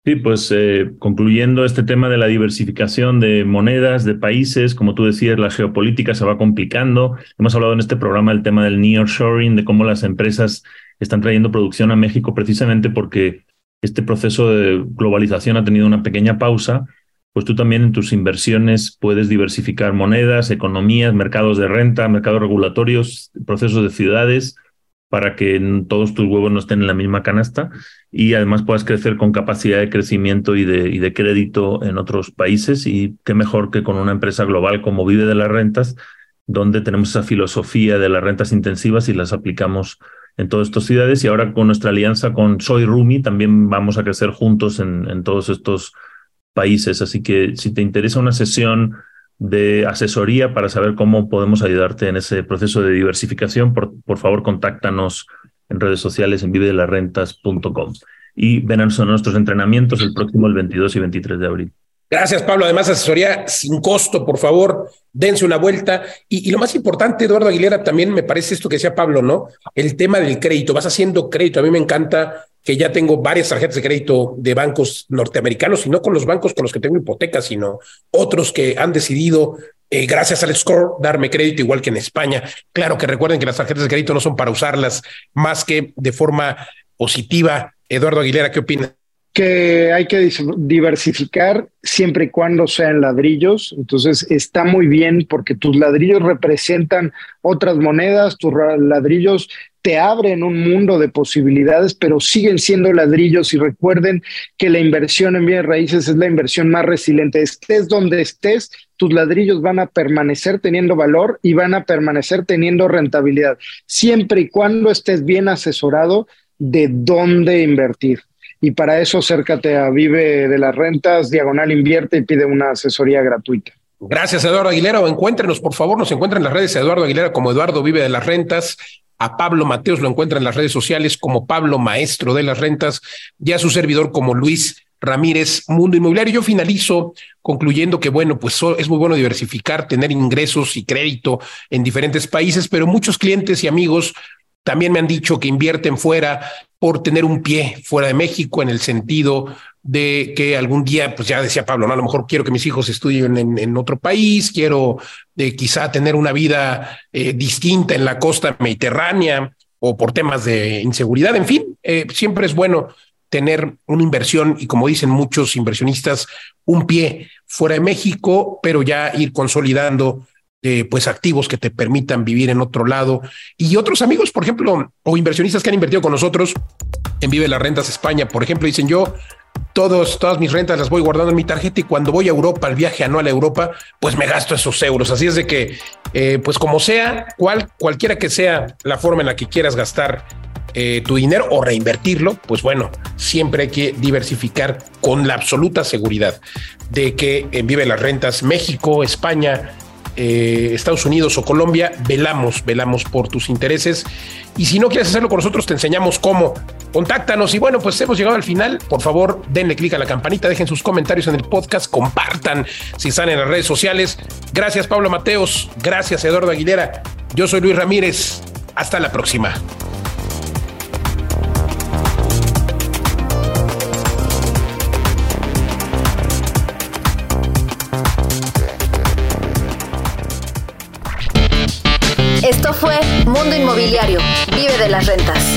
Sí, 0.02 0.16
pues 0.16 0.50
eh, 0.50 0.92
concluyendo 0.98 1.62
este 1.66 1.82
tema 1.82 2.08
de 2.08 2.16
la 2.16 2.26
diversificación 2.26 3.20
de 3.20 3.44
monedas, 3.44 4.06
de 4.06 4.14
países, 4.14 4.74
como 4.74 4.94
tú 4.94 5.04
decías, 5.04 5.38
la 5.38 5.50
geopolítica 5.50 6.14
se 6.14 6.24
va 6.24 6.38
complicando. 6.38 7.18
Hemos 7.38 7.54
hablado 7.54 7.74
en 7.74 7.80
este 7.80 7.96
programa 7.96 8.32
del 8.32 8.42
tema 8.42 8.64
del 8.64 8.80
nearshoring, 8.80 9.56
de 9.56 9.64
cómo 9.64 9.84
las 9.84 10.02
empresas 10.02 10.62
están 11.00 11.20
trayendo 11.20 11.50
producción 11.50 11.90
a 11.90 11.96
México 11.96 12.34
precisamente 12.34 12.88
porque 12.88 13.44
este 13.82 14.02
proceso 14.02 14.50
de 14.50 14.82
globalización 14.86 15.58
ha 15.58 15.64
tenido 15.64 15.86
una 15.86 16.02
pequeña 16.02 16.38
pausa. 16.38 16.86
Pues 17.34 17.44
tú 17.44 17.54
también 17.54 17.82
en 17.82 17.92
tus 17.92 18.14
inversiones 18.14 18.96
puedes 18.98 19.28
diversificar 19.28 19.92
monedas, 19.92 20.50
economías, 20.50 21.12
mercados 21.12 21.58
de 21.58 21.68
renta, 21.68 22.08
mercados 22.08 22.40
regulatorios, 22.40 23.32
procesos 23.46 23.82
de 23.82 23.90
ciudades 23.90 24.56
para 25.10 25.36
que 25.36 25.84
todos 25.88 26.14
tus 26.14 26.26
huevos 26.26 26.50
no 26.50 26.58
estén 26.58 26.80
en 26.80 26.86
la 26.86 26.94
misma 26.94 27.22
canasta 27.22 27.70
y 28.12 28.34
además 28.34 28.62
puedas 28.62 28.84
crecer 28.84 29.16
con 29.16 29.32
capacidad 29.32 29.78
de 29.78 29.90
crecimiento 29.90 30.56
y 30.56 30.64
de, 30.64 30.88
y 30.88 30.98
de 30.98 31.12
crédito 31.12 31.84
en 31.84 31.96
otros 31.96 32.30
países. 32.30 32.86
Y 32.86 33.16
qué 33.24 33.34
mejor 33.34 33.70
que 33.70 33.82
con 33.84 33.96
una 33.96 34.12
empresa 34.12 34.44
global 34.44 34.82
como 34.82 35.06
Vive 35.06 35.26
de 35.26 35.36
las 35.36 35.48
Rentas, 35.48 35.96
donde 36.46 36.80
tenemos 36.80 37.10
esa 37.10 37.22
filosofía 37.22 37.98
de 37.98 38.08
las 38.08 38.22
rentas 38.24 38.50
intensivas 38.50 39.08
y 39.08 39.14
las 39.14 39.32
aplicamos 39.32 39.98
en 40.36 40.48
todas 40.48 40.68
estas 40.68 40.84
ciudades. 40.84 41.22
Y 41.22 41.28
ahora 41.28 41.52
con 41.52 41.68
nuestra 41.68 41.90
alianza 41.90 42.32
con 42.32 42.60
Soy 42.60 42.84
Rumi 42.84 43.22
también 43.22 43.68
vamos 43.68 43.96
a 43.98 44.02
crecer 44.02 44.30
juntos 44.30 44.80
en, 44.80 45.08
en 45.08 45.22
todos 45.22 45.48
estos 45.48 45.92
países. 46.52 47.02
Así 47.02 47.22
que 47.22 47.52
si 47.56 47.72
te 47.72 47.82
interesa 47.82 48.18
una 48.18 48.32
sesión 48.32 48.96
de 49.38 49.86
asesoría 49.86 50.52
para 50.52 50.68
saber 50.68 50.96
cómo 50.96 51.28
podemos 51.28 51.62
ayudarte 51.62 52.08
en 52.08 52.16
ese 52.16 52.42
proceso 52.42 52.82
de 52.82 52.92
diversificación, 52.92 53.72
por, 53.72 53.92
por 54.02 54.18
favor, 54.18 54.42
contáctanos 54.42 55.26
en 55.70 55.80
redes 55.80 56.00
sociales 56.00 56.42
en 56.42 56.52
vivedelarrentas.com. 56.52 57.94
Y 58.36 58.60
ven 58.60 58.80
a 58.80 58.86
nuestros 58.86 59.34
entrenamientos 59.34 60.00
el 60.02 60.12
próximo, 60.12 60.46
el 60.46 60.54
22 60.54 60.96
y 60.96 61.00
23 61.00 61.38
de 61.38 61.46
abril. 61.46 61.72
Gracias, 62.10 62.42
Pablo. 62.42 62.64
Además, 62.64 62.88
asesoría 62.88 63.46
sin 63.46 63.80
costo, 63.80 64.26
por 64.26 64.36
favor, 64.36 64.90
dense 65.12 65.44
una 65.44 65.56
vuelta. 65.56 66.02
Y, 66.28 66.48
y, 66.48 66.50
lo 66.50 66.58
más 66.58 66.74
importante, 66.74 67.24
Eduardo 67.24 67.48
Aguilera, 67.48 67.84
también 67.84 68.12
me 68.12 68.24
parece 68.24 68.54
esto 68.54 68.68
que 68.68 68.76
decía 68.76 68.96
Pablo, 68.96 69.22
¿no? 69.22 69.46
El 69.74 69.94
tema 69.94 70.18
del 70.18 70.40
crédito. 70.40 70.74
Vas 70.74 70.86
haciendo 70.86 71.30
crédito. 71.30 71.60
A 71.60 71.62
mí 71.62 71.70
me 71.70 71.78
encanta 71.78 72.46
que 72.62 72.76
ya 72.76 72.92
tengo 72.92 73.18
varias 73.18 73.48
tarjetas 73.48 73.76
de 73.76 73.82
crédito 73.82 74.34
de 74.36 74.54
bancos 74.54 75.06
norteamericanos, 75.08 75.86
y 75.86 75.90
no 75.90 76.02
con 76.02 76.12
los 76.12 76.26
bancos 76.26 76.54
con 76.54 76.64
los 76.64 76.72
que 76.72 76.80
tengo 76.80 76.96
hipotecas, 76.96 77.46
sino 77.46 77.78
otros 78.10 78.52
que 78.52 78.76
han 78.78 78.92
decidido, 78.92 79.56
eh, 79.88 80.06
gracias 80.06 80.42
al 80.42 80.54
score, 80.54 80.92
darme 81.00 81.30
crédito 81.30 81.62
igual 81.62 81.80
que 81.80 81.90
en 81.90 81.96
España. 81.96 82.44
Claro 82.72 82.98
que 82.98 83.06
recuerden 83.06 83.40
que 83.40 83.46
las 83.46 83.56
tarjetas 83.56 83.82
de 83.82 83.88
crédito 83.88 84.14
no 84.14 84.20
son 84.20 84.36
para 84.36 84.50
usarlas 84.50 85.02
más 85.32 85.64
que 85.64 85.92
de 85.96 86.12
forma 86.12 86.68
positiva. 86.96 87.74
Eduardo 87.88 88.20
Aguilera, 88.20 88.50
¿qué 88.50 88.60
opina? 88.60 88.94
Que 89.32 89.92
hay 89.92 90.06
que 90.06 90.28
diversificar 90.56 91.68
siempre 91.82 92.24
y 92.24 92.30
cuando 92.30 92.66
sean 92.66 93.00
ladrillos. 93.00 93.74
Entonces 93.78 94.26
está 94.30 94.64
muy 94.64 94.88
bien 94.88 95.26
porque 95.28 95.54
tus 95.54 95.76
ladrillos 95.76 96.22
representan 96.22 97.12
otras 97.40 97.76
monedas, 97.76 98.36
tus 98.38 98.52
ladrillos 98.78 99.48
te 99.82 99.98
abren 99.98 100.42
un 100.42 100.68
mundo 100.68 100.98
de 100.98 101.08
posibilidades, 101.08 101.94
pero 101.94 102.20
siguen 102.20 102.58
siendo 102.58 102.92
ladrillos 102.92 103.54
y 103.54 103.58
recuerden 103.58 104.22
que 104.58 104.68
la 104.68 104.78
inversión 104.78 105.36
en 105.36 105.46
bienes 105.46 105.64
raíces 105.64 106.08
es 106.08 106.16
la 106.16 106.26
inversión 106.26 106.68
más 106.68 106.84
resiliente. 106.84 107.40
Estés 107.40 107.88
donde 107.88 108.20
estés, 108.20 108.70
tus 108.96 109.12
ladrillos 109.12 109.62
van 109.62 109.78
a 109.78 109.86
permanecer 109.86 110.60
teniendo 110.60 110.96
valor 110.96 111.40
y 111.42 111.54
van 111.54 111.72
a 111.72 111.84
permanecer 111.84 112.44
teniendo 112.44 112.88
rentabilidad, 112.88 113.58
siempre 113.86 114.42
y 114.42 114.48
cuando 114.48 114.90
estés 114.90 115.24
bien 115.24 115.48
asesorado 115.48 116.26
de 116.58 116.88
dónde 116.90 117.62
invertir. 117.62 118.20
Y 118.60 118.72
para 118.72 119.00
eso 119.00 119.18
acércate 119.18 119.76
a 119.76 119.90
Vive 119.90 120.48
de 120.48 120.58
las 120.58 120.74
Rentas, 120.74 121.30
Diagonal 121.30 121.72
Invierte 121.72 122.18
y 122.18 122.22
pide 122.22 122.44
una 122.44 122.72
asesoría 122.72 123.22
gratuita. 123.22 123.72
Gracias, 124.00 124.44
Eduardo 124.44 124.70
Aguilera. 124.70 125.00
O 125.00 125.08
encuéntrenos, 125.08 125.60
por 125.60 125.74
favor, 125.74 125.98
nos 125.98 126.10
encuentran 126.12 126.40
en 126.40 126.44
las 126.44 126.52
redes 126.52 126.74
de 126.74 126.80
Eduardo 126.80 127.04
Aguilera 127.04 127.32
como 127.32 127.50
Eduardo 127.50 127.82
Vive 127.82 128.02
de 128.02 128.08
las 128.08 128.24
Rentas. 128.24 128.76
A 129.18 129.36
Pablo 129.36 129.66
Mateos 129.66 130.00
lo 130.00 130.08
encuentra 130.08 130.38
en 130.38 130.44
las 130.44 130.56
redes 130.56 130.72
sociales 130.72 131.18
como 131.18 131.46
Pablo 131.46 131.78
Maestro 131.78 132.32
de 132.32 132.42
las 132.42 132.58
Rentas 132.58 133.02
y 133.38 133.52
a 133.52 133.58
su 133.58 133.68
servidor 133.68 134.12
como 134.12 134.34
Luis 134.34 134.82
Ramírez 135.00 135.64
Mundo 135.68 135.96
Inmobiliario. 135.96 136.34
Yo 136.34 136.42
finalizo 136.42 137.14
concluyendo 137.42 138.00
que, 138.00 138.08
bueno, 138.08 138.38
pues 138.38 138.58
es 138.78 138.88
muy 138.88 138.98
bueno 138.98 139.14
diversificar, 139.14 139.88
tener 139.88 140.10
ingresos 140.10 140.76
y 140.76 140.84
crédito 140.84 141.40
en 141.68 141.82
diferentes 141.82 142.26
países, 142.26 142.68
pero 142.68 142.86
muchos 142.86 143.18
clientes 143.18 143.62
y 143.64 143.68
amigos 143.68 144.14
también 144.70 144.92
me 144.92 145.00
han 145.00 145.08
dicho 145.08 145.40
que 145.40 145.48
invierten 145.48 145.98
fuera 145.98 146.48
por 146.78 147.02
tener 147.02 147.24
un 147.24 147.42
pie 147.42 147.82
fuera 147.84 148.06
de 148.06 148.14
México 148.14 148.62
en 148.62 148.68
el 148.68 148.78
sentido 148.78 149.46
de 149.82 150.32
que 150.36 150.56
algún 150.56 150.84
día, 150.84 151.16
pues 151.16 151.26
ya 151.26 151.42
decía 151.42 151.66
Pablo, 151.66 151.88
¿no? 151.88 151.94
a 151.94 151.96
lo 151.96 152.04
mejor 152.04 152.24
quiero 152.28 152.44
que 152.44 152.52
mis 152.52 152.64
hijos 152.66 152.88
estudien 152.88 153.36
en, 153.36 153.76
otro 153.76 153.98
país, 153.98 154.52
quiero 154.52 154.98
eh, 155.36 155.56
quizá 155.56 155.90
tener 155.90 156.14
una 156.14 156.30
vida 156.30 157.00
eh, 157.12 157.32
distinta 157.32 157.96
en 157.96 158.04
la 158.04 158.20
costa 158.20 158.56
mediterránea 158.60 159.56
o 159.80 159.96
por 159.96 160.12
temas 160.12 160.44
de 160.44 160.80
inseguridad, 160.82 161.34
en 161.34 161.46
fin, 161.46 161.76
eh, 161.82 162.06
siempre 162.14 162.46
es 162.46 162.54
bueno 162.54 162.90
tener 163.28 163.74
una 163.86 164.04
inversión 164.04 164.54
y 164.56 164.68
como 164.68 164.86
dicen 164.86 165.10
muchos 165.10 165.56
inversionistas, 165.56 166.28
un 166.64 166.86
pie 166.86 167.28
fuera 167.44 167.74
de 167.74 167.80
México, 167.80 168.60
pero 168.62 168.82
ya 168.82 169.10
ir 169.16 169.32
consolidando 169.32 170.28
pues 170.90 171.08
activos 171.08 171.48
que 171.48 171.56
te 171.56 171.70
permitan 171.70 172.24
vivir 172.24 172.50
en 172.50 172.60
otro 172.60 172.84
lado 172.84 173.22
y 173.56 173.76
otros 173.76 174.02
amigos, 174.02 174.30
por 174.30 174.42
ejemplo, 174.42 174.92
o 175.02 175.16
inversionistas 175.16 175.62
que 175.62 175.70
han 175.70 175.74
invertido 175.74 176.02
con 176.02 176.12
nosotros 176.12 176.52
en 177.20 177.30
Vive 177.30 177.48
las 177.48 177.62
Rentas 177.62 177.88
España, 177.88 178.28
por 178.28 178.42
ejemplo, 178.42 178.66
dicen 178.66 178.86
yo 178.86 179.14
todos, 179.72 180.18
todas 180.18 180.40
mis 180.40 180.52
rentas 180.52 180.78
las 180.78 180.90
voy 180.90 181.00
guardando 181.00 181.30
en 181.30 181.36
mi 181.36 181.44
tarjeta 181.44 181.80
y 181.80 181.84
cuando 181.84 182.12
voy 182.12 182.26
a 182.26 182.30
Europa, 182.30 182.66
al 182.66 182.74
viaje 182.74 183.04
anual 183.04 183.26
a 183.26 183.30
Europa, 183.30 183.70
pues 184.00 184.16
me 184.16 184.26
gasto 184.26 184.54
esos 184.54 184.82
euros. 184.82 185.10
Así 185.10 185.26
es 185.26 185.36
de 185.36 185.46
que, 185.46 185.78
eh, 186.12 186.40
pues 186.42 186.58
como 186.58 186.80
sea, 186.80 187.26
cual, 187.38 187.68
cualquiera 187.78 188.16
que 188.16 188.30
sea 188.30 188.76
la 188.82 188.98
forma 188.98 189.22
en 189.22 189.26
la 189.26 189.36
que 189.36 189.46
quieras 189.46 189.76
gastar 189.76 190.24
eh, 190.74 191.02
tu 191.06 191.16
dinero 191.16 191.46
o 191.50 191.62
reinvertirlo, 191.62 192.34
pues 192.34 192.62
bueno, 192.62 192.90
siempre 193.16 193.64
hay 193.64 193.68
que 193.68 193.94
diversificar 193.98 194.78
con 195.00 195.26
la 195.26 195.34
absoluta 195.34 195.84
seguridad 195.84 196.40
de 196.90 197.14
que 197.14 197.48
en 197.52 197.66
Vive 197.66 197.86
las 197.86 198.00
Rentas 198.00 198.42
México, 198.42 199.02
España, 199.04 199.72
eh, 200.16 200.70
Estados 200.74 201.04
Unidos 201.06 201.36
o 201.38 201.44
Colombia, 201.44 201.92
velamos, 202.06 202.64
velamos 202.64 203.04
por 203.04 203.28
tus 203.28 203.48
intereses. 203.48 204.04
Y 204.56 204.66
si 204.66 204.78
no 204.78 204.88
quieres 204.88 205.08
hacerlo 205.08 205.28
con 205.28 205.36
nosotros, 205.38 205.66
te 205.66 205.74
enseñamos 205.74 206.18
cómo. 206.18 206.54
Contáctanos 206.92 207.54
y 207.54 207.58
bueno, 207.58 207.78
pues 207.78 208.00
hemos 208.00 208.18
llegado 208.18 208.36
al 208.36 208.42
final. 208.42 208.78
Por 208.88 209.00
favor, 209.00 209.42
denle 209.48 209.76
clic 209.76 209.94
a 209.94 209.98
la 209.98 210.06
campanita, 210.06 210.48
dejen 210.48 210.66
sus 210.66 210.82
comentarios 210.82 211.28
en 211.28 211.36
el 211.36 211.44
podcast, 211.44 211.90
compartan 211.90 212.66
si 212.96 213.08
están 213.08 213.28
en 213.28 213.38
las 213.38 213.48
redes 213.48 213.66
sociales. 213.66 214.18
Gracias 214.52 214.86
Pablo 214.86 215.08
Mateos, 215.08 215.70
gracias 215.82 216.24
Eduardo 216.24 216.50
Aguilera. 216.50 217.02
Yo 217.34 217.46
soy 217.46 217.60
Luis 217.60 217.76
Ramírez. 217.76 218.42
Hasta 218.74 218.98
la 218.98 219.12
próxima. 219.12 219.54
Vive 233.80 234.76
de 234.76 234.88
las 234.90 235.06
rentas. 235.06 235.49